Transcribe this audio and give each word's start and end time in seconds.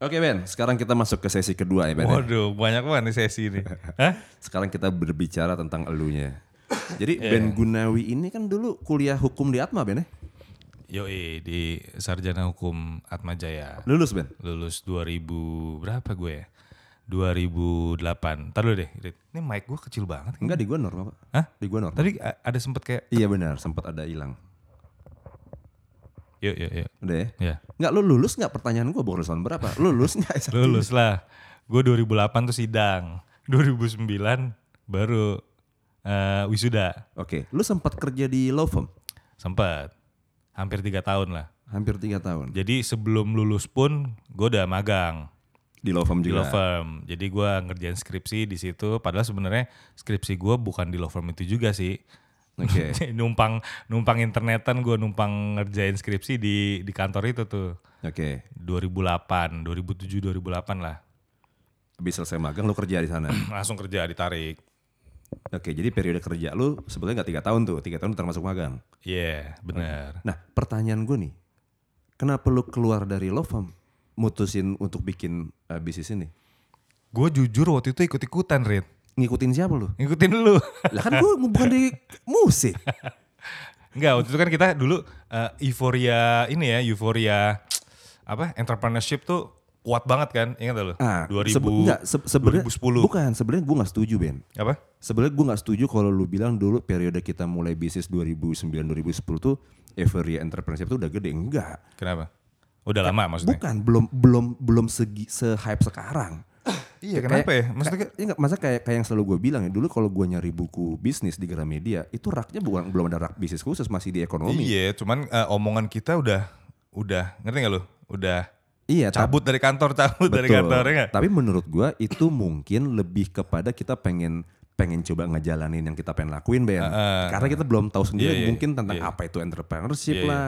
Oke 0.00 0.16
Ben, 0.16 0.48
sekarang 0.48 0.80
kita 0.80 0.96
masuk 0.96 1.20
ke 1.20 1.28
sesi 1.28 1.52
kedua 1.52 1.84
ya 1.84 1.92
Ben. 1.92 2.08
ya. 2.08 2.16
Waduh, 2.16 2.56
banyak 2.56 2.80
banget 2.88 3.02
nih 3.04 3.16
sesi 3.20 3.52
ini. 3.52 3.60
Hah? 4.00 4.16
Sekarang 4.40 4.72
kita 4.72 4.88
berbicara 4.88 5.52
tentang 5.60 5.84
elunya. 5.84 6.40
Jadi 6.96 7.20
Iya. 7.20 7.36
Ben 7.36 7.52
Gunawi 7.52 8.08
ini 8.08 8.32
kan 8.32 8.48
dulu 8.48 8.80
kuliah 8.80 9.20
hukum 9.20 9.52
di 9.52 9.60
Atma 9.60 9.84
Ben 9.84 10.00
ya? 10.00 10.06
Yoi, 10.90 11.44
di 11.44 11.78
Sarjana 12.00 12.48
Hukum 12.48 13.04
Atma 13.12 13.36
Jaya. 13.36 13.84
Lulus 13.84 14.16
Ben? 14.16 14.26
Lulus 14.40 14.80
2000 14.82 15.20
berapa 15.84 16.10
gue 16.16 16.32
ya? 16.32 16.46
2008. 17.06 18.00
Ntar 18.56 18.62
dulu 18.64 18.74
deh. 18.80 18.90
Ini 19.04 19.40
mic 19.44 19.68
gue 19.68 19.78
kecil 19.84 20.08
banget. 20.08 20.40
Enggak 20.40 20.56
di 20.56 20.64
gua 20.64 20.78
normal 20.80 21.12
Pak. 21.12 21.16
Hah? 21.36 21.44
Di 21.60 21.66
gua 21.68 21.80
normal. 21.84 21.98
Tadi 22.00 22.16
ada 22.22 22.58
sempet 22.58 22.82
kayak 22.82 23.02
Iya 23.12 23.26
benar, 23.28 23.60
sempat 23.60 23.84
ada 23.92 24.08
hilang. 24.08 24.32
Yuk 26.40 26.56
yuk 26.56 26.72
yuk. 26.84 26.88
Udah 27.04 27.16
ya? 27.16 27.28
Ya. 27.38 27.54
Enggak 27.76 27.92
lu 27.96 28.00
lulus 28.00 28.36
enggak 28.40 28.52
pertanyaan 28.56 28.88
baru 28.92 29.22
tahun 29.24 29.44
berapa? 29.44 29.68
Lulus 29.76 30.16
enggak? 30.16 30.36
S1? 30.40 30.52
Lulus 30.56 30.88
lah. 30.92 31.24
Gue 31.70 31.84
2008 31.86 32.50
tuh 32.50 32.56
sidang. 32.56 33.22
2009 33.46 34.08
baru 34.90 35.38
eh, 36.02 36.44
wisuda. 36.50 37.06
Oke, 37.14 37.46
lu 37.54 37.62
sempat 37.62 37.94
kerja 37.98 38.26
di 38.26 38.50
law 38.50 38.66
firm 38.66 38.90
Sempet. 39.40 39.94
Hampir 40.52 40.84
tiga 40.84 41.00
tahun 41.00 41.32
lah. 41.32 41.48
hampir 41.70 41.94
tiga 42.02 42.18
tahun. 42.18 42.50
Jadi 42.50 42.82
sebelum 42.82 43.30
lulus 43.38 43.70
pun 43.70 44.18
gue 44.34 44.46
udah 44.50 44.66
magang. 44.66 45.30
Di 45.80 45.94
law 45.94 46.02
firm 46.02 46.20
di 46.20 46.34
juga. 46.34 46.42
law 46.42 46.46
firm. 46.50 47.06
Jadi 47.06 47.30
gue 47.30 47.50
ngerjain 47.70 47.94
skripsi 47.94 48.44
di 48.44 48.58
situ. 48.58 48.98
Padahal 48.98 49.22
sebenarnya 49.22 49.70
skripsi 49.94 50.34
gue 50.34 50.58
bukan 50.58 50.90
di 50.90 50.98
law 50.98 51.08
firm 51.08 51.30
itu 51.30 51.46
juga 51.46 51.70
sih. 51.70 51.94
Oke. 52.58 52.90
numpang 53.18 53.62
numpang 53.86 54.18
internetan 54.18 54.82
gue 54.82 54.96
numpang 54.98 55.60
ngerjain 55.60 55.94
skripsi 55.94 56.40
di 56.40 56.56
di 56.82 56.92
kantor 56.92 57.30
itu 57.30 57.42
tuh. 57.46 57.76
Oke. 58.00 58.48
2008, 58.56 59.62
2007, 59.62 60.24
2008 60.24 60.80
lah. 60.80 60.96
Habis 62.00 62.16
selesai 62.16 62.40
magang 62.40 62.64
lu 62.64 62.72
kerja 62.72 63.04
di 63.04 63.08
sana. 63.08 63.28
Langsung 63.54 63.76
kerja 63.76 64.08
ditarik. 64.08 64.56
Oke, 65.30 65.70
jadi 65.70 65.94
periode 65.94 66.18
kerja 66.18 66.58
lu 66.58 66.74
sebetulnya 66.90 67.22
nggak 67.22 67.30
tiga 67.30 67.42
tahun 67.42 67.62
tuh, 67.62 67.78
tiga 67.82 68.02
tahun 68.02 68.18
termasuk 68.18 68.42
magang. 68.42 68.82
Iya, 69.06 69.54
bener. 69.62 70.18
Nah, 70.26 70.36
pertanyaan 70.54 71.06
gue 71.06 71.16
nih, 71.26 71.32
kenapa 72.18 72.50
lu 72.50 72.66
keluar 72.66 73.06
dari 73.06 73.30
law 73.30 73.46
firm, 73.46 73.70
mutusin 74.18 74.74
untuk 74.82 75.06
bikin 75.06 75.54
uh, 75.70 75.78
bisnis 75.78 76.10
ini? 76.10 76.26
Gue 77.14 77.30
jujur 77.30 77.66
waktu 77.74 77.94
itu 77.94 78.06
ikut-ikutan, 78.06 78.62
Rit. 78.66 78.86
Ngikutin 79.14 79.50
siapa 79.50 79.72
lu? 79.72 79.88
Ngikutin 79.94 80.30
lu. 80.32 80.56
Lah 80.94 81.02
kan 81.02 81.18
gue 81.18 81.32
bukan 81.40 81.66
di 81.66 81.82
musik. 82.24 82.74
Enggak, 83.90 84.12
waktu 84.16 84.28
itu 84.28 84.38
kan 84.38 84.48
kita 84.48 84.66
dulu 84.72 85.02
eh, 85.26 85.50
euforia 85.62 86.20
ini 86.46 86.66
ya, 86.66 86.78
euforia 86.80 87.58
apa? 88.22 88.54
Entrepreneurship 88.54 89.22
tuh 89.22 89.50
kuat 89.80 90.04
banget 90.04 90.28
kan? 90.30 90.48
Ingat 90.56 90.74
gak 90.74 90.86
lu? 90.86 90.94
Ah, 90.96 91.24
2000 91.26 91.50
sebe- 91.50 91.72
enggak, 91.74 92.00
se- 92.02 92.28
sebenarnya 92.28 92.62
2010. 92.64 93.00
bukan, 93.02 93.28
sebenarnya 93.32 93.64
gue 93.64 93.76
nggak 93.76 93.90
setuju 93.90 94.14
Ben. 94.16 94.36
apa? 94.54 94.74
Sebenarnya 94.98 95.32
gue 95.32 95.44
nggak 95.48 95.60
setuju 95.60 95.84
kalau 95.86 96.08
lu 96.08 96.24
bilang 96.24 96.54
dulu 96.54 96.78
periode 96.78 97.18
kita 97.18 97.44
mulai 97.44 97.72
bisnis 97.72 98.06
2009-2010 98.06 99.24
tuh 99.38 99.56
euphoria 99.94 100.38
entrepreneurship 100.38 100.86
tuh 100.86 100.96
udah 100.96 101.08
gede. 101.08 101.32
Enggak. 101.32 101.80
Kenapa? 101.96 102.28
Udah 102.80 103.02
lama 103.02 103.36
maksudnya? 103.36 103.56
Bukan, 103.56 103.74
belum 103.80 104.04
belum 104.10 104.44
belum 104.56 104.86
segi 104.86 105.26
se-hype 105.26 105.80
sekarang. 105.82 106.44
Iya, 107.00 107.18
kenapa 107.24 107.50
ya? 107.56 107.64
Maksudnya 107.72 108.00
kayak, 108.04 108.12
ya 108.12 108.24
nggak, 108.28 108.38
masa 108.40 108.54
kayak 108.60 108.80
kayak 108.84 108.96
yang 109.00 109.06
selalu 109.08 109.22
gue 109.24 109.38
bilang 109.48 109.62
ya 109.64 109.72
dulu 109.72 109.88
kalau 109.88 110.12
gue 110.12 110.26
nyari 110.36 110.52
buku 110.52 111.00
bisnis 111.00 111.40
di 111.40 111.48
Gramedia 111.48 112.04
itu 112.12 112.28
raknya 112.28 112.60
bukan 112.60 112.92
belum 112.92 113.08
ada 113.08 113.28
rak 113.28 113.40
bisnis 113.40 113.64
khusus 113.64 113.88
masih 113.88 114.12
di 114.12 114.20
ekonomi. 114.20 114.60
Iya, 114.60 114.92
cuman 114.92 115.24
eh, 115.26 115.46
omongan 115.48 115.88
kita 115.88 116.20
udah 116.20 116.52
udah 116.92 117.40
ngerti 117.40 117.58
gak 117.64 117.72
lu? 117.72 117.82
Udah 118.12 118.52
Iya, 118.90 119.14
cabut 119.14 119.46
dari 119.46 119.62
kantor, 119.62 119.94
cabut 120.00 120.30
dari 120.34 120.50
kantor 120.50 120.84
ya? 120.90 121.06
Tapi 121.06 121.30
menurut 121.30 121.62
gue 121.70 121.94
itu 122.02 122.26
mungkin 122.26 122.98
lebih 122.98 123.30
kepada 123.30 123.70
kita 123.70 123.94
pengen 123.94 124.42
pengen 124.74 125.04
coba 125.04 125.28
ngejalanin 125.36 125.92
yang 125.92 125.96
kita 125.96 126.10
pengen 126.16 126.34
lakuin 126.34 126.64
Ben. 126.64 126.82
Karena 127.30 127.46
kita 127.46 127.62
belum 127.62 127.92
tahu 127.92 128.02
sendiri 128.02 128.32
Iya, 128.32 128.40
iya, 128.42 128.48
mungkin 128.48 128.68
tentang 128.74 128.98
iya. 128.98 129.12
apa 129.12 129.28
itu 129.28 129.38
entrepreneurship 129.38 130.16
Iya, 130.18 130.24
iya. 130.24 130.30
lah. 130.32 130.46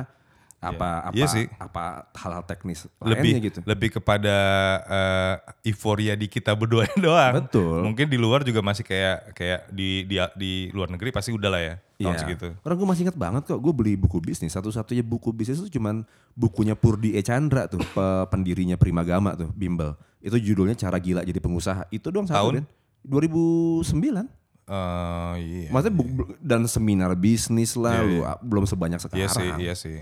Apa 0.62 1.10
apa 1.10 1.14
Iya 1.14 1.26
sih. 1.26 1.50
apa 1.52 2.06
hal-hal 2.14 2.46
teknis 2.46 2.86
Lebih 2.96 3.42
gitu. 3.42 3.58
lebih 3.66 3.90
kepada 3.92 4.36
eh, 4.84 5.34
euforia 5.66 6.14
di 6.14 6.26
kita 6.26 6.54
berdua 6.54 6.86
doang. 7.02 7.34
Betul. 7.36 7.82
Mungkin 7.82 8.06
di 8.06 8.14
luar 8.14 8.40
juga 8.40 8.62
masih 8.62 8.82
kayak 8.82 9.34
kayak 9.34 9.60
di 9.68 10.06
di 10.06 10.16
di 10.32 10.52
luar 10.70 10.86
negeri 10.86 11.10
pasti 11.10 11.30
udah 11.30 11.50
lah 11.50 11.58
ya 11.60 11.74
tahun 11.98 12.08
Iya. 12.08 12.20
segitu. 12.20 12.48
Karena 12.56 12.74
gue 12.74 12.86
masih 12.86 13.02
ingat 13.02 13.16
banget 13.16 13.42
kok 13.44 13.58
gue 13.58 13.72
beli 13.72 13.94
buku 13.94 14.18
bisnis. 14.18 14.50
Satu-satunya 14.50 15.02
buku 15.02 15.30
bisnis 15.30 15.58
itu 15.60 15.76
cuman 15.76 16.06
bukunya 16.32 16.72
Purdi 16.72 17.12
E. 17.12 17.22
Chandra 17.22 17.66
tuh, 17.66 17.82
pe- 17.94 18.26
pendirinya 18.26 18.74
Primagama 18.74 19.34
tuh, 19.34 19.50
Bimbel. 19.50 19.94
Itu 20.18 20.34
judulnya 20.34 20.74
Cara 20.74 20.96
Gila 20.96 21.20
Jadi 21.20 21.38
Pengusaha. 21.38 21.90
Itu 21.90 22.08
doang 22.08 22.24
satu 22.24 22.38
Tahun? 22.38 22.54
Ben. 22.56 22.66
2009. 23.02 24.30
Eh, 24.62 25.34
iya. 25.42 25.68
Maksudnya 25.68 25.90
bu- 25.92 26.38
dan 26.38 26.62
seminar 26.64 27.10
bisnis 27.14 27.74
lah, 27.74 27.98
Iya, 27.98 28.22
iya. 28.24 28.32
belum 28.38 28.62
sebanyak 28.62 28.98
sekarang. 28.98 29.18
Iya 29.18 29.28
sih, 29.28 29.48
iya 29.58 29.74
sih. 29.74 29.98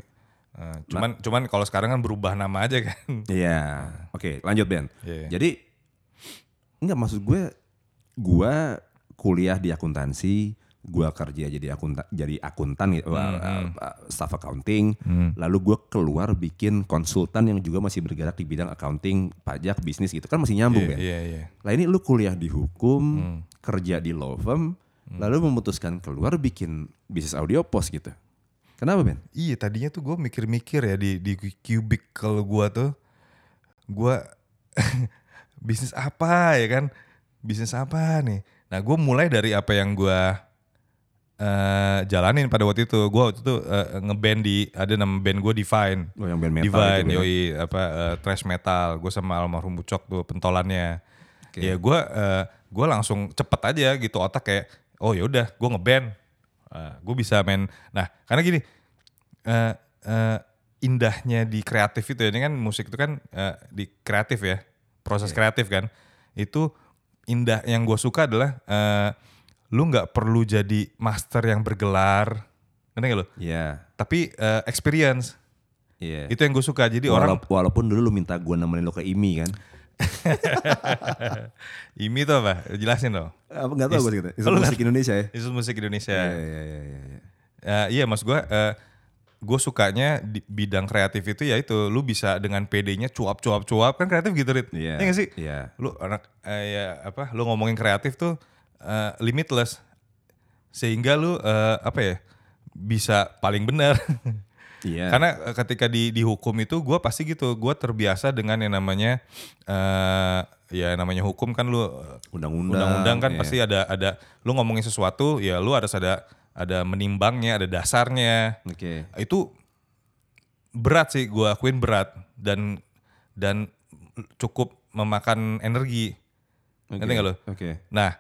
Eh, 0.60 0.76
cuman 0.93 1.16
cuman 1.25 1.43
kalau 1.48 1.65
sekarang 1.65 1.88
kan 1.88 2.00
berubah 2.04 2.37
nama 2.37 2.69
aja 2.69 2.84
kan. 2.84 3.25
Iya. 3.32 3.88
Oke, 4.12 4.44
lanjut 4.44 4.66
Ben. 4.69 4.87
Iya. 5.00 5.32
Jadi 5.32 5.56
enggak 6.84 6.98
maksud 7.00 7.21
gue 7.25 7.48
gue 8.21 8.54
kuliah 9.16 9.56
di 9.56 9.72
akuntansi, 9.72 10.53
gue 10.81 11.09
kerja 11.12 11.44
jadi 11.49 11.76
akuntan 11.76 12.04
jadi 12.09 12.41
akuntan 12.41 12.97
gitu, 12.97 13.12
uh, 13.12 13.37
uh, 13.72 13.97
staff 14.09 14.32
accounting, 14.32 14.97
lalu 15.37 15.72
gue 15.72 15.76
keluar 15.93 16.32
bikin 16.32 16.84
konsultan 16.88 17.53
yang 17.53 17.60
juga 17.60 17.84
masih 17.84 18.00
bergerak 18.00 18.37
di 18.37 18.44
bidang 18.49 18.69
accounting, 18.72 19.28
pajak, 19.44 19.81
bisnis 19.84 20.12
gitu 20.12 20.25
kan 20.25 20.41
masih 20.41 20.56
nyambung 20.56 20.88
Iya, 20.88 20.97
Ben. 20.97 20.99
iya, 21.00 21.19
iya. 21.20 21.43
Lah 21.60 21.72
ini 21.76 21.84
lu 21.84 22.00
kuliah 22.00 22.32
di 22.32 22.49
hukum, 22.49 23.00
kerja 23.60 24.00
di 24.00 24.16
law 24.16 24.41
firm, 24.41 24.72
lalu 25.20 25.37
memutuskan 25.53 26.00
keluar 26.00 26.37
bikin 26.41 26.88
bisnis 27.09 27.37
audio 27.37 27.60
post 27.60 27.93
gitu. 27.93 28.12
Kenapa 28.80 29.04
Ben? 29.04 29.20
Iya 29.36 29.60
tadinya 29.60 29.92
tuh 29.92 30.00
gue 30.00 30.16
mikir-mikir 30.16 30.80
ya 30.80 30.96
di 30.96 31.20
di 31.20 31.36
cubicle 31.36 32.41
gue 32.41 32.66
tuh. 32.72 32.91
Gue 33.84 34.16
bisnis 35.68 35.92
apa 35.92 36.56
ya 36.56 36.66
kan? 36.72 36.84
Bisnis 37.44 37.76
apa 37.76 38.24
nih? 38.24 38.40
Nah 38.72 38.80
gue 38.80 38.96
mulai 38.96 39.28
dari 39.28 39.52
apa 39.52 39.76
yang 39.76 39.92
gue 39.92 40.20
eh 41.40 42.00
jalanin 42.08 42.48
pada 42.48 42.64
waktu 42.64 42.88
itu. 42.88 43.04
Gue 43.12 43.22
waktu 43.28 43.44
itu 43.44 43.54
eh, 43.69 44.00
ngeband 44.00 44.40
di 44.48 44.72
ada 44.72 44.96
nama 44.96 45.12
band 45.12 45.38
gue 45.44 45.60
Divine. 45.60 46.00
Oh 46.16 46.24
yang 46.24 46.40
band 46.40 46.54
metal 46.56 46.66
Divine 46.72 47.04
itu, 47.04 47.12
Ben. 47.12 47.16
yoi 47.20 47.36
apa 47.60 47.82
eh, 47.84 48.14
thrash 48.24 48.48
metal. 48.48 48.96
Gue 48.96 49.12
sama 49.12 49.36
almarhum 49.36 49.76
Bucok 49.76 50.08
tuh 50.08 50.24
pentolannya. 50.24 51.04
Ya 51.52 51.76
gue 51.76 51.98
eh, 52.00 52.42
gue 52.48 52.86
langsung 52.88 53.28
cepet 53.36 53.60
aja 53.76 53.88
gitu 54.00 54.16
otak 54.16 54.40
kayak 54.40 54.64
oh 55.04 55.12
ya 55.12 55.28
udah 55.28 55.52
gue 55.52 55.69
ngeband 55.69 56.16
gue 57.03 57.14
bisa 57.19 57.42
main 57.42 57.66
nah 57.91 58.06
karena 58.25 58.41
gini 58.41 58.60
eh, 59.44 59.72
eh, 60.06 60.38
indahnya 60.81 61.44
di 61.44 61.60
kreatif 61.60 62.08
itu 62.08 62.20
ya 62.25 62.31
ini 62.32 62.41
kan 62.41 62.54
musik 62.56 62.88
itu 62.88 62.97
kan 62.97 63.20
eh, 63.31 63.54
di 63.69 63.84
kreatif 64.00 64.41
ya 64.41 64.62
proses 65.03 65.34
kreatif 65.34 65.69
kan 65.69 65.91
itu 66.32 66.70
indah 67.26 67.60
yang 67.66 67.84
gue 67.84 67.98
suka 67.98 68.25
adalah 68.31 68.56
eh, 68.64 69.10
lu 69.70 69.86
nggak 69.86 70.10
perlu 70.10 70.42
jadi 70.42 70.91
master 70.97 71.47
yang 71.47 71.60
bergelar 71.62 72.48
ngerti 72.97 73.06
nggak 73.06 73.20
lu 73.20 73.26
Iya. 73.38 73.87
tapi 73.94 74.32
eh, 74.34 74.62
experience 74.66 75.37
Iya. 76.00 76.32
itu 76.32 76.41
yang 76.41 76.56
gue 76.56 76.64
suka 76.64 76.88
jadi 76.88 77.12
orang 77.12 77.37
Walaupun, 77.44 77.84
dulu 77.92 78.08
lu 78.08 78.12
minta 78.12 78.32
gue 78.41 78.56
nemenin 78.56 78.88
lo 78.88 78.92
ke 78.97 79.04
IMI 79.04 79.44
kan. 79.44 79.50
IMI 82.00 82.21
itu 82.25 82.33
apa 82.33 82.65
jelasin 82.75 83.12
dong 83.12 83.31
Apa 83.50 83.72
enggak 83.75 83.88
tahu 83.91 84.03
gue 84.06 84.12
gitu. 84.22 84.31
Itu 84.38 84.47
lu 84.49 84.59
musik 84.59 84.78
Indonesia 84.78 85.15
ya. 85.15 85.25
Institut 85.34 85.55
Musik 85.55 85.75
Indonesia 85.77 86.15
Iya 86.15 86.33
iya 86.33 86.41
iya 86.41 86.62
iya. 86.62 86.81
iya. 87.03 87.21
Eh, 87.61 87.87
iya 87.99 88.05
mas 88.09 88.22
gue 88.22 88.38
gue 89.41 89.59
sukanya 89.59 90.21
di 90.21 90.44
bidang 90.44 90.84
kreatif 90.84 91.25
itu 91.25 91.49
ya 91.49 91.56
itu 91.56 91.88
lu 91.88 92.00
bisa 92.00 92.37
dengan 92.37 92.61
PD-nya 92.65 93.09
cuap 93.09 93.41
cuap 93.41 93.65
cuap 93.65 93.97
kan 93.97 94.05
kreatif 94.05 94.37
gitu 94.37 94.53
Rit 94.53 94.69
Iya. 94.70 95.00
Iya 95.00 95.05
nggak 95.05 95.17
sih 95.17 95.29
Iya. 95.37 95.58
lu 95.81 95.97
anak 95.97 96.29
eh, 96.44 96.64
ya 96.76 96.85
apa 97.05 97.32
lu 97.32 97.49
ngomongin 97.49 97.73
kreatif 97.73 98.20
tuh 98.20 98.37
eh, 98.81 99.12
limitless 99.19 99.81
sehingga 100.70 101.17
lu 101.17 101.37
eh, 101.37 101.76
apa 101.81 102.00
ya 102.00 102.14
bisa 102.70 103.32
paling 103.41 103.64
benar 103.64 103.96
Iya. 104.81 105.12
karena 105.12 105.29
eh, 105.50 105.55
ketika 105.55 105.87
di 105.93 106.09
di 106.09 106.23
hukum 106.25 106.56
itu 106.56 106.81
gue 106.81 106.99
pasti 107.05 107.29
gitu 107.29 107.53
gue 107.53 107.75
terbiasa 107.77 108.32
dengan 108.32 108.61
yang 108.65 108.73
namanya 108.73 109.21
eh 109.69 110.41
ya 110.71 110.94
namanya 110.94 111.27
hukum 111.27 111.53
kan 111.53 111.67
lu 111.67 111.82
eh, 111.82 112.32
Undang-undang, 112.32 112.79
undang-undang 112.79 113.19
kan 113.19 113.31
iya. 113.35 113.38
pasti 113.38 113.56
ada 113.59 113.85
ada 113.91 114.11
lu 114.47 114.55
ngomongin 114.55 114.87
sesuatu 114.87 115.43
ya 115.43 115.59
lu 115.59 115.75
harus 115.75 115.93
ada 115.93 116.25
ada 116.55 116.87
menimbangnya 116.87 117.59
ada 117.59 117.67
dasarnya 117.67 118.62
Oke. 118.67 119.06
itu 119.19 119.50
berat 120.71 121.11
sih 121.11 121.27
gue 121.27 121.50
akuin 121.50 121.82
berat 121.82 122.15
dan 122.38 122.79
dan 123.35 123.67
cukup 124.38 124.79
memakan 124.94 125.59
energi 125.62 126.15
Oke. 126.87 127.03
ngerti 127.03 127.12
nggak 127.19 127.27
lu 127.27 127.35
Oke. 127.50 127.71
nah 127.91 128.15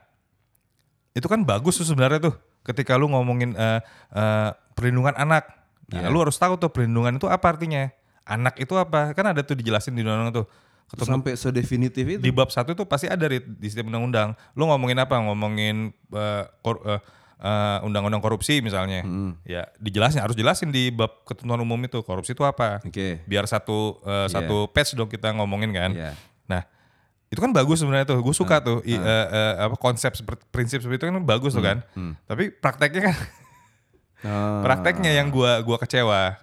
itu 1.14 1.26
kan 1.26 1.42
bagus 1.42 1.78
tuh 1.78 1.86
sebenarnya 1.86 2.30
tuh 2.30 2.34
ketika 2.66 2.98
lu 2.98 3.10
ngomongin 3.10 3.54
eh, 3.54 3.80
eh, 4.14 4.50
perlindungan 4.74 5.14
anak 5.14 5.59
nah 5.90 6.00
Iya. 6.00 6.08
lu 6.08 6.18
harus 6.18 6.34
tahu 6.34 6.54
tuh 6.54 6.68
perlindungan 6.68 7.12
itu 7.12 7.26
apa 7.26 7.46
artinya 7.48 7.90
anak 8.22 8.56
itu 8.56 8.74
apa 8.74 9.10
kan 9.10 9.26
ada 9.26 9.40
tuh 9.40 9.54
dijelasin 9.54 9.90
di 9.90 10.00
undang-undang 10.00 10.32
tuh 10.36 10.48
Sampai 10.90 11.34
sedefinitif 11.34 12.02
itu. 12.02 12.18
di 12.18 12.30
bab 12.30 12.48
satu 12.48 12.74
tuh 12.74 12.82
pasti 12.82 13.06
ada 13.06 13.22
Rit, 13.22 13.46
di 13.46 13.62
setiap 13.64 13.86
undang-undang. 13.86 14.34
Lu 14.52 14.66
ngomongin 14.66 14.98
apa? 14.98 15.22
Ngomongin 15.22 15.94
eh, 16.10 16.44
kor- 16.60 16.82
eh, 16.84 16.98
eh, 17.38 17.78
undang-undang 17.80 18.18
korupsi 18.18 18.58
misalnya. 18.58 19.06
Ya, 19.44 19.70
dijelasin 19.76 20.18
harus 20.18 20.34
jelasin 20.34 20.68
di 20.68 20.90
bab 20.90 21.22
ketentuan 21.22 21.58
umum 21.58 21.78
itu 21.78 22.02
korupsi 22.02 22.34
itu 22.34 22.42
apa. 22.42 22.82
Oke. 22.82 23.22
Biar 23.22 23.46
satu 23.46 24.02
eh, 24.02 24.26
satu 24.28 24.66
patch 24.68 24.94
dong 24.94 25.06
kita 25.06 25.30
ngomongin 25.30 25.70
kan. 25.70 25.90
Iya. 25.90 26.10
Nah, 26.48 26.66
itu 27.28 27.38
kan 27.38 27.50
bagus 27.52 27.78
sebenarnya 27.78 28.06
tuh. 28.08 28.18
Gue 28.18 28.34
suka 28.34 28.58
tuh 28.58 28.82
i- 28.82 28.98
eh, 28.98 29.26
eh, 29.30 29.54
apa 29.62 29.74
konsep 29.76 30.10
seperti 30.12 30.42
prinsip 30.50 30.82
seperti 30.82 30.98
itu 30.98 31.08
kan 31.08 31.22
bagus 31.22 31.54
tuh 31.54 31.62
kan. 31.62 31.86
Tapi 32.24 32.50
prakteknya 32.50 33.00
kan 33.04 33.16
Ah. 34.20 34.60
prakteknya 34.60 35.12
yang 35.16 35.28
gua 35.32 35.60
gua 35.64 35.76
kecewa. 35.80 36.36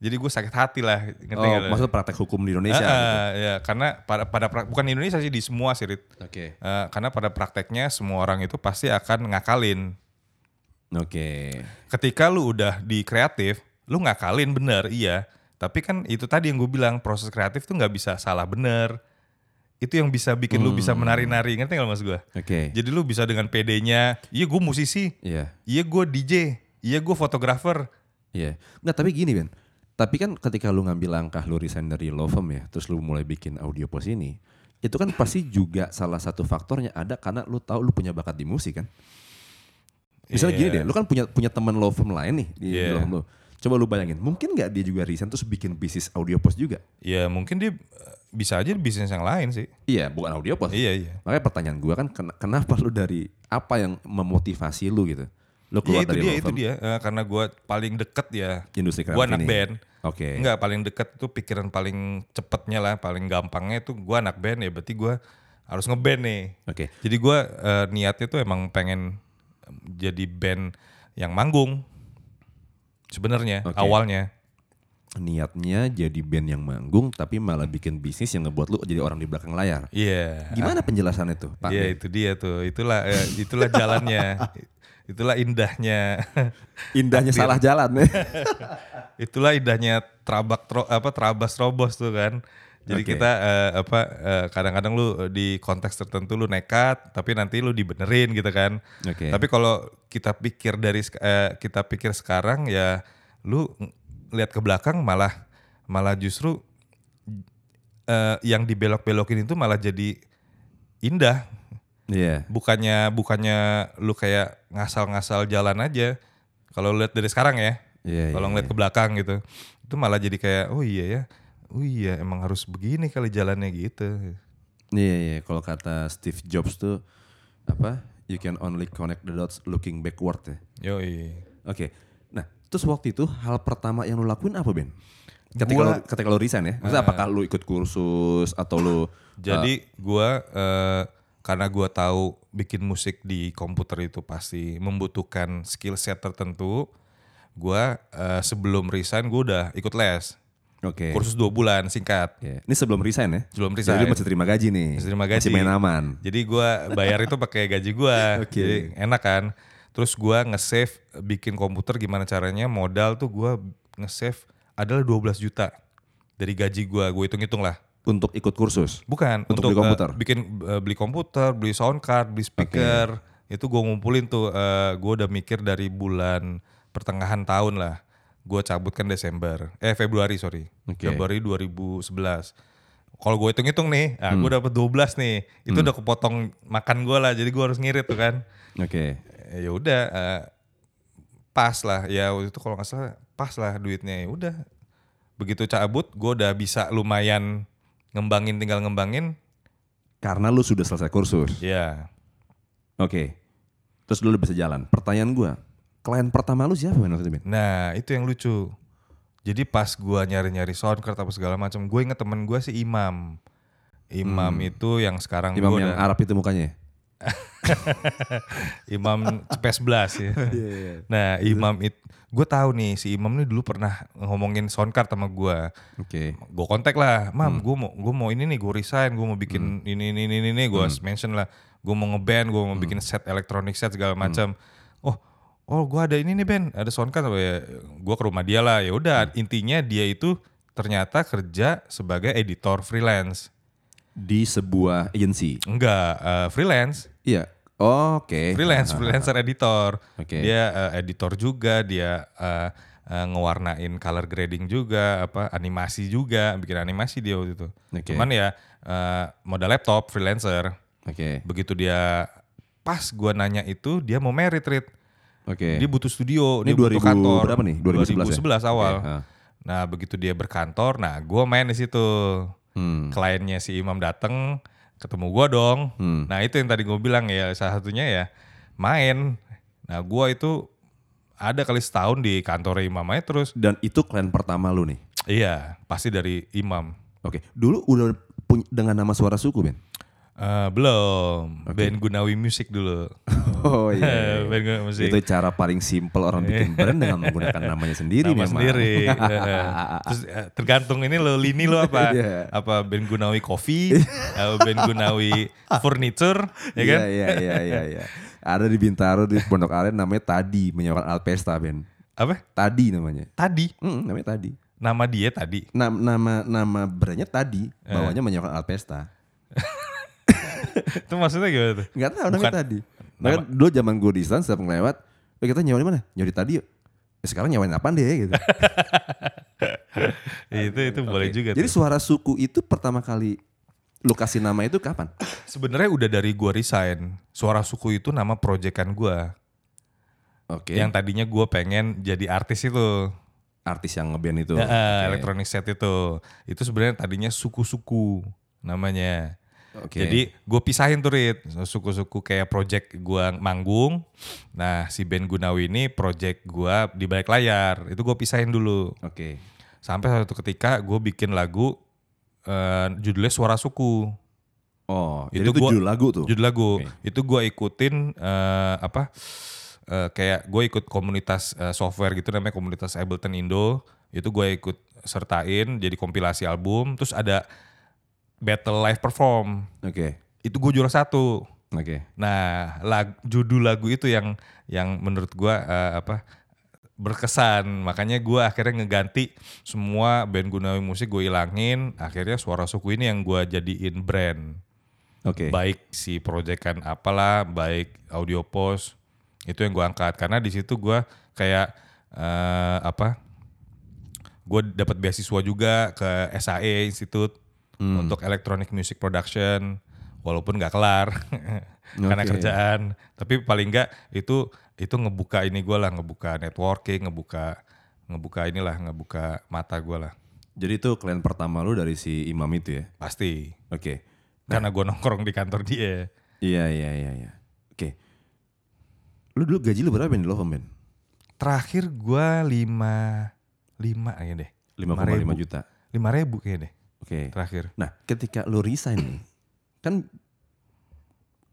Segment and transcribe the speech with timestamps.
[0.00, 2.80] Jadi gue sakit hati lah, ngerti Oh, maksud praktek hukum di Indonesia.
[2.80, 3.04] Ah, gitu.
[3.04, 5.84] ah, ya, karena pada pada bukan di Indonesia sih di semua sih.
[6.24, 6.56] Oke.
[6.56, 9.92] Eh, karena pada prakteknya semua orang itu pasti akan ngakalin.
[10.96, 11.52] Oke.
[11.92, 15.28] Ketika lu udah di kreatif, lu ngakalin bener, iya.
[15.60, 18.96] Tapi kan itu tadi yang gue bilang proses kreatif tuh nggak bisa salah bener.
[19.80, 22.16] Itu yang bisa bikin lu bisa menari-nari, ngerti gak mas gue?
[22.36, 22.68] Oke.
[22.72, 25.52] Jadi lu bisa dengan PD-nya, iya gue musisi, Iya.
[25.64, 27.88] iya gue DJ, iya gue fotografer.
[28.30, 28.56] Iya.
[28.80, 29.48] Nggak, tapi gini Ben.
[29.94, 33.20] Tapi kan ketika lu ngambil langkah lu resign dari law firm ya, terus lu mulai
[33.20, 34.40] bikin audio post ini,
[34.80, 38.48] itu kan pasti juga salah satu faktornya ada karena lu tahu lu punya bakat di
[38.48, 38.88] musik kan.
[40.30, 40.76] Misalnya gini Iya.
[40.80, 42.96] deh, lu kan punya punya teman law firm lain nih di, Iya.
[42.96, 43.22] law firm lu.
[43.60, 46.80] Coba lu bayangin, mungkin nggak dia juga resign terus bikin bisnis audio post juga?
[47.04, 47.76] Ya mungkin dia eh,
[48.32, 49.68] bisa aja bisnis yang lain sih.
[49.84, 50.72] Iya, bukan audio post.
[50.72, 51.12] Iya iya.
[51.26, 55.28] Makanya pertanyaan gua kan ken- kenapa lu dari apa yang memotivasi lu gitu?
[55.70, 58.52] Lu Iya keluar itu dari dia itu dia Eh, karena gue paling deket ya.
[58.74, 59.48] industri Gue kreatif anak ini.
[59.48, 59.72] band.
[60.02, 60.28] Oke.
[60.34, 61.98] Enggak paling deket tuh pikiran paling
[62.32, 65.14] cepetnya lah, paling gampangnya itu gue anak band ya berarti gue
[65.64, 66.42] harus ngeband nih.
[66.66, 66.84] Oke.
[67.00, 69.22] Jadi gue eh, niatnya tuh emang pengen
[69.86, 70.74] jadi band
[71.14, 71.86] yang manggung.
[73.06, 73.78] Sebenarnya Oke.
[73.78, 74.34] awalnya.
[75.10, 79.26] niatnya jadi band yang manggung tapi malah bikin bisnis yang ngebuat lu jadi orang di
[79.26, 79.90] belakang layar.
[79.90, 80.54] Iya.
[80.54, 81.74] Gimana penjelasannya tuh, Pak?
[81.74, 82.62] Iya itu dia tuh.
[82.62, 84.38] Itulah eh, itulah jalannya.
[85.10, 86.22] itulah indahnya.
[87.00, 88.06] Indahnya salah jalan ya.
[89.26, 92.38] itulah indahnya trabak tro, apa trabas robos tuh kan.
[92.88, 93.12] Jadi Oke.
[93.14, 98.32] kita eh, apa eh, kadang-kadang lu di konteks tertentu lu nekat tapi nanti lu dibenerin
[98.32, 98.80] gitu kan.
[99.04, 99.28] Oke.
[99.28, 103.04] Tapi kalau kita pikir dari eh, kita pikir sekarang ya
[103.44, 103.68] lu
[104.32, 105.44] lihat ke belakang malah
[105.84, 106.62] malah justru
[108.08, 110.16] eh, yang dibelok-belokin itu malah jadi
[111.04, 111.59] indah.
[112.10, 112.42] Iya.
[112.50, 113.58] Bukannya bukannya
[114.02, 116.18] lu kayak ngasal-ngasal jalan aja.
[116.70, 117.78] Kalau lihat dari sekarang ya.
[118.02, 119.38] Iya, Kalau iya, ngeliat ke belakang gitu.
[119.86, 121.22] Itu malah jadi kayak oh iya ya.
[121.70, 124.06] Oh iya emang harus begini kali jalannya gitu.
[124.90, 125.36] Iya, iya.
[125.46, 126.98] Kalau kata Steve Jobs tuh
[127.64, 128.02] apa?
[128.26, 130.56] You can only connect the dots looking backward ya.
[130.94, 131.34] Yoi.
[131.66, 131.90] Oke.
[132.30, 134.90] Nah, terus waktu itu hal pertama yang lu lakuin apa, Ben?
[135.50, 136.74] Ketika Gua- lu ketika lu resign ya.
[136.78, 138.98] Maksudnya apakah lu ikut kursus atau lu
[139.34, 141.02] Jadi gua eh,
[141.40, 146.88] karena gua tahu bikin musik di komputer itu pasti membutuhkan skill set tertentu.
[147.56, 150.40] Gua eh, sebelum resign gua udah ikut les.
[150.80, 151.12] Oke.
[151.12, 152.40] Kursus dua bulan singkat.
[152.40, 152.64] Iya.
[152.64, 153.42] Ini sebelum resign ya?
[153.52, 154.00] Sebelum Jadi resign.
[154.00, 154.90] lu masih terima gaji nih.
[154.96, 155.40] Masih terima gaji.
[155.44, 156.04] Masih main aman.
[156.24, 158.18] Jadi gua bayar itu pakai gaji gua.
[158.44, 158.56] Oke.
[158.56, 159.44] Jadi enak kan.
[159.92, 163.60] Terus gua nge-save bikin komputer gimana caranya modal tuh gua
[164.00, 164.40] nge-save
[164.72, 165.68] adalah 12 juta
[166.40, 167.12] dari gaji gua.
[167.12, 167.76] Gue hitung-hitung lah.
[168.02, 169.04] Untuk ikut kursus.
[169.04, 170.08] Bukan Untuk beli eh, komputer?
[170.14, 173.20] bikin eh, beli komputer, beli sound card, beli speaker.
[173.46, 174.48] Itu gue ngumpulin tuh.
[174.48, 176.58] eh gue udah mikir dari bulan
[176.90, 178.00] pertengahan tahun lah.
[178.40, 181.04] Gue cabut kan Desember, eh Februari sorry, Oke.
[181.04, 182.56] Februari 2011.
[183.14, 184.40] Kalau gue hitung-hitung nih, ah Hmm.
[184.40, 185.44] gue dapet 12 nih.
[185.62, 188.40] Itu udah kepotong makan gue lah, jadi gue harus ngirit tuh kan.
[188.74, 189.20] Oke.
[189.52, 190.40] Eh, ya udah, eh,
[191.52, 192.08] pas lah.
[192.08, 194.24] Ya waktu itu kalau nggak salah pas lah duitnya.
[194.24, 194.54] Ya udah,
[195.36, 197.68] begitu cabut, gue udah bisa lumayan
[198.12, 199.36] ngembangin, tinggal ngembangin.
[200.20, 201.60] Karena lu sudah selesai kursus.
[201.64, 202.10] Ya,
[203.00, 203.32] Oke.
[204.04, 204.84] Terus lu bisa jalan.
[204.92, 205.50] Pertanyaan gua,
[206.04, 207.42] klien pertama lu siapa Ben waktu itu Ben?
[207.46, 208.68] nah itu yang lucu.
[209.40, 213.40] Jadi pas gua nyari-nyari soundcard apa segala macam, gue inget temen gua si Imam.
[214.10, 216.74] Imam itu yang sekarang Imam gua yang udah- Arab itu mukanya.
[218.96, 220.32] Imam Cepes 11 ya.
[221.06, 221.96] Nah Imam itu,
[222.30, 225.74] gue tahu nih si Imam nih dulu pernah ngomongin soundcard sama gua.
[226.00, 226.34] Oke.
[226.36, 229.84] Gue kontak lah, mam, gue mau gue mau ini nih, gue resign, gue mau bikin
[229.84, 231.46] ini ini ini ini, gue mention lah,
[231.82, 234.54] gue mau ngeband, gue mau bikin set elektronik set segala macam.
[235.04, 235.16] Oh,
[235.68, 237.66] oh, gue ada ini nih band, ada soundcard, ya,
[237.98, 238.80] gue ke rumah dia lah.
[238.80, 240.38] Ya udah, intinya dia itu
[240.72, 243.52] ternyata kerja sebagai editor freelance,
[244.20, 245.56] Di sebuah agency.
[245.64, 247.48] enggak eh, freelance, Iya.
[247.80, 248.52] Oke.
[248.52, 249.96] freelance, freelancer editor.
[250.14, 250.36] Oke.
[250.38, 252.68] Dia eh, editor juga, dia eh,
[253.06, 257.68] eh, ngewarnain color grading juga, apa animasi juga, bikin animasi dia waktu itu.
[257.90, 258.04] Oke.
[258.06, 260.76] Cuman ya eh, modal laptop freelancer.
[261.02, 261.40] Oke.
[261.42, 262.28] Begitu dia
[262.80, 264.86] pas gua nanya itu dia mau merit Rit.
[265.44, 265.80] Oke.
[265.80, 267.40] Dia butuh studio, Ini dia butuh 2000 kantor.
[267.48, 267.76] berapa nih?
[267.80, 268.36] 2011 ya?
[268.60, 268.94] 2011 awal.
[268.94, 269.22] Oke, ah.
[269.60, 272.04] Nah begitu dia berkantor, nah gua main di situ.
[272.76, 273.10] Hmm.
[273.10, 274.62] Kliennya si Imam dateng,
[275.00, 275.78] ketemu gua dong.
[275.98, 276.28] Hmm.
[276.30, 278.24] Nah itu yang tadi gue bilang ya salah satunya ya
[278.78, 279.40] main.
[279.90, 280.70] Nah gua itu
[281.40, 283.50] ada kali setahun di kantor Imam aja terus.
[283.56, 285.00] Dan itu klien pertama lu nih.
[285.26, 286.94] Iya pasti dari Imam.
[287.20, 288.16] Oke, dulu udah
[288.48, 289.76] punya dengan nama suara suku, Ben.
[290.40, 293.12] Eh, belum, band Gunawi Music dulu.
[293.60, 294.40] Oh iya.
[294.48, 295.12] band Gunawi Music.
[295.12, 298.52] itu cara paling simpel orang bikin brand dengan menggunakan namanya sendiri Nama memang.
[298.56, 298.92] sendiri.
[300.00, 302.16] Terus eh, tergantung ini lo lini lo apa?
[302.16, 302.48] Iya.
[302.48, 304.00] Apa band Gunawi Coffee,
[304.32, 305.52] apa band Gunawi
[305.84, 306.98] Furniture, ya kan?
[307.04, 307.80] Iya iya iya iya.
[307.84, 308.02] iya.
[308.40, 311.84] Ada di Bintaro di Pondok Aren namanya Tadi menyewakan Alpesta, Ben.
[312.16, 312.40] Apa?
[312.56, 313.28] Tadi namanya.
[313.36, 313.76] Tadi.
[313.76, 314.56] Hmm, namanya Tadi.
[314.80, 315.68] Nama dia tadi.
[315.76, 317.92] Nama nama nama brandnya Tadi, Eh.
[317.92, 319.12] bawahnya menyewakan Alpesta.
[321.06, 321.86] Itu maksudnya gimana tuh?
[321.96, 322.54] Enggak tahu namanya.
[322.62, 322.78] Tadi.
[323.20, 324.96] Bahkan dulu zaman gue di sana setiap ngelewat,
[325.42, 325.98] "Eh, kita nyewa di mana?
[326.16, 326.66] Nyewa di Tadi yuk.
[327.20, 328.32] Ya, sekarang nyewain apaan deh gitu.
[330.48, 331.76] itu itu boleh juga Jadi tuh.
[331.76, 333.36] suara suku itu pertama kali
[334.00, 335.12] lu kasih nama itu kapan?
[335.44, 337.20] Sebenarnya udah dari gua resign.
[337.28, 339.36] Suara suku itu nama proyekan gua.
[340.48, 340.72] Oke.
[340.72, 343.12] Yang tadinya gua pengen jadi artis itu.
[343.60, 344.56] artis yang ngeband itu.
[344.56, 345.04] Ya, Oke.
[345.12, 346.16] Electronic set itu.
[346.48, 348.24] Itu sebenarnya tadinya suku-suku
[348.64, 349.36] namanya.
[349.78, 350.02] Oke.
[350.02, 351.46] Jadi gue pisahin tuh Rit.
[351.46, 354.02] Suku-suku kayak project gue manggung.
[354.50, 357.86] Nah si band Gunawi ini project gue di balik layar.
[357.86, 358.90] Itu gue pisahin dulu.
[358.98, 359.38] Oke.
[359.78, 361.78] Sampai suatu ketika gue bikin lagu
[362.44, 364.10] eh, judulnya Suara Suku.
[364.90, 366.24] Oh, Itu jadi itu gua- judul lagu tuh.
[366.26, 366.70] Judul lagu.
[366.82, 366.90] Oke.
[367.06, 369.14] Itu gue ikutin eh, apa?
[369.90, 373.86] eh, kayak gue ikut komunitas eh, software gitu namanya komunitas Ableton Indo.
[374.10, 376.98] Itu gue ikut sertain jadi kompilasi album.
[376.98, 377.46] Terus ada
[378.40, 379.68] battle live perform.
[379.84, 380.16] Oke.
[380.40, 381.44] Itu gue juara satu.
[381.70, 382.02] Oke.
[382.18, 384.34] Nah, lag, judul lagu itu yang
[384.66, 386.26] yang menurut gua eh, apa
[386.98, 387.86] berkesan.
[387.86, 389.30] Makanya gua akhirnya ngeganti
[389.62, 391.94] semua band Gunawi Musik gue ilangin.
[391.94, 394.58] Akhirnya suara suku ini yang gua jadiin brand.
[395.22, 395.54] Oke.
[395.54, 398.98] Baik si proyekan apalah, baik audio post
[399.46, 401.06] itu yang gua angkat karena di situ gua
[401.38, 401.70] kayak
[402.18, 403.22] eh, apa?
[404.50, 406.10] Gue dapat beasiswa juga ke
[406.42, 407.38] SAE Institute
[407.80, 409.80] untuk Electronic Music Production
[410.20, 411.08] walaupun nggak kelar
[412.06, 412.30] karena Oke.
[412.36, 412.80] kerjaan
[413.16, 417.64] tapi paling nggak itu itu ngebuka ini gue lah ngebuka networking ngebuka
[418.06, 420.12] ngebuka inilah ngebuka mata gue lah
[420.54, 422.84] Jadi itu klien pertama lu dari si Imam itu ya?
[423.00, 424.04] pasti Oke.
[424.44, 427.30] karena gue nongkrong di kantor dia Iya iya iya iya.
[427.68, 428.00] Oke.
[429.36, 430.64] Lu dulu gaji lu berapa di Lovem Ben?
[431.36, 433.28] terakhir gue lima
[433.80, 435.64] lima aja deh 5,5 juta.
[435.88, 437.28] lima ribu kayaknya deh Oke.
[437.28, 439.20] terakhir Nah, ketika lu resign nih,
[439.78, 440.04] kan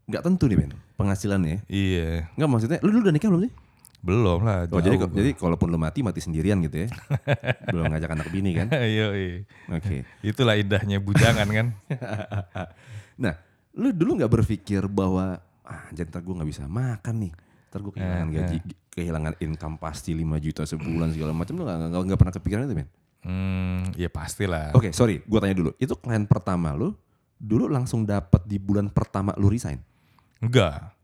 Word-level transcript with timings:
nggak 0.04 0.22
tentu 0.22 0.44
nih 0.46 0.56
Ben 0.58 0.72
penghasilannya. 0.94 1.64
iya 1.66 2.28
Nggak 2.34 2.48
maksudnya, 2.48 2.78
lu 2.80 2.90
dulu 2.90 3.02
udah 3.02 3.14
nikah 3.14 3.28
belum 3.28 3.44
sih? 3.44 3.54
belum 3.98 4.38
lah 4.40 4.70
Oh, 4.70 4.78
jadi 4.78 4.94
jauh 4.94 5.10
jadi 5.10 5.30
kalaupun 5.34 5.68
lu 5.68 5.76
mati 5.76 6.00
mati 6.00 6.18
sendirian 6.18 6.62
gitu 6.62 6.86
ya. 6.86 6.88
belum 7.68 7.90
ngajak 7.90 8.10
anak 8.12 8.28
bini 8.28 8.54
kan? 8.54 8.70
Iya, 8.94 9.06
iya. 9.10 9.42
Oke. 9.68 10.06
itulah 10.22 10.54
indahnya 10.54 10.98
bujangan 10.98 11.48
kan 11.48 11.66
Nah, 13.18 13.34
lu 13.74 13.90
dulu 13.90 14.16
nggak 14.16 14.30
berpikir 14.32 14.86
bahwa 14.86 15.36
ah, 15.60 15.90
anjir 15.90 16.06
ntar 16.06 16.22
gue 16.22 16.30
nggak 16.30 16.46
bisa 16.46 16.64
makan 16.64 17.14
nih. 17.20 17.32
Ntar 17.68 17.80
gue 17.80 17.92
kehilangan 17.92 18.22
Eh, 18.24 18.32
gaji, 18.32 18.56
kehilangan 18.88 19.34
income 19.40 19.76
pasti 19.76 20.14
5 20.14 20.24
juta 20.38 20.62
sebulan 20.62 21.10
segala 21.10 21.32
macam. 21.32 21.52
Lu 21.52 21.62
nggak 21.62 21.78
nggak- 21.84 22.04
nggak 22.06 22.18
pernah 22.18 22.34
kepikiran 22.34 22.62
itu, 22.64 22.74
Ben? 22.76 22.88
Hmm 23.26 23.98
ya 23.98 24.08
pastilah 24.12 24.70
Oke, 24.74 24.94
sorry, 24.94 25.22
gue 25.26 25.38
tanya 25.42 25.56
dulu. 25.56 25.70
Itu 25.80 25.98
klien 25.98 26.24
pertama 26.28 26.74
lu 26.74 26.94
dulu 27.38 27.70
langsung 27.70 28.02
dapat 28.02 28.42
di 28.44 28.58
bulan 28.58 28.90
pertama 28.90 29.30
lu 29.38 29.46
resign? 29.46 29.78
Enggak. 30.42 30.94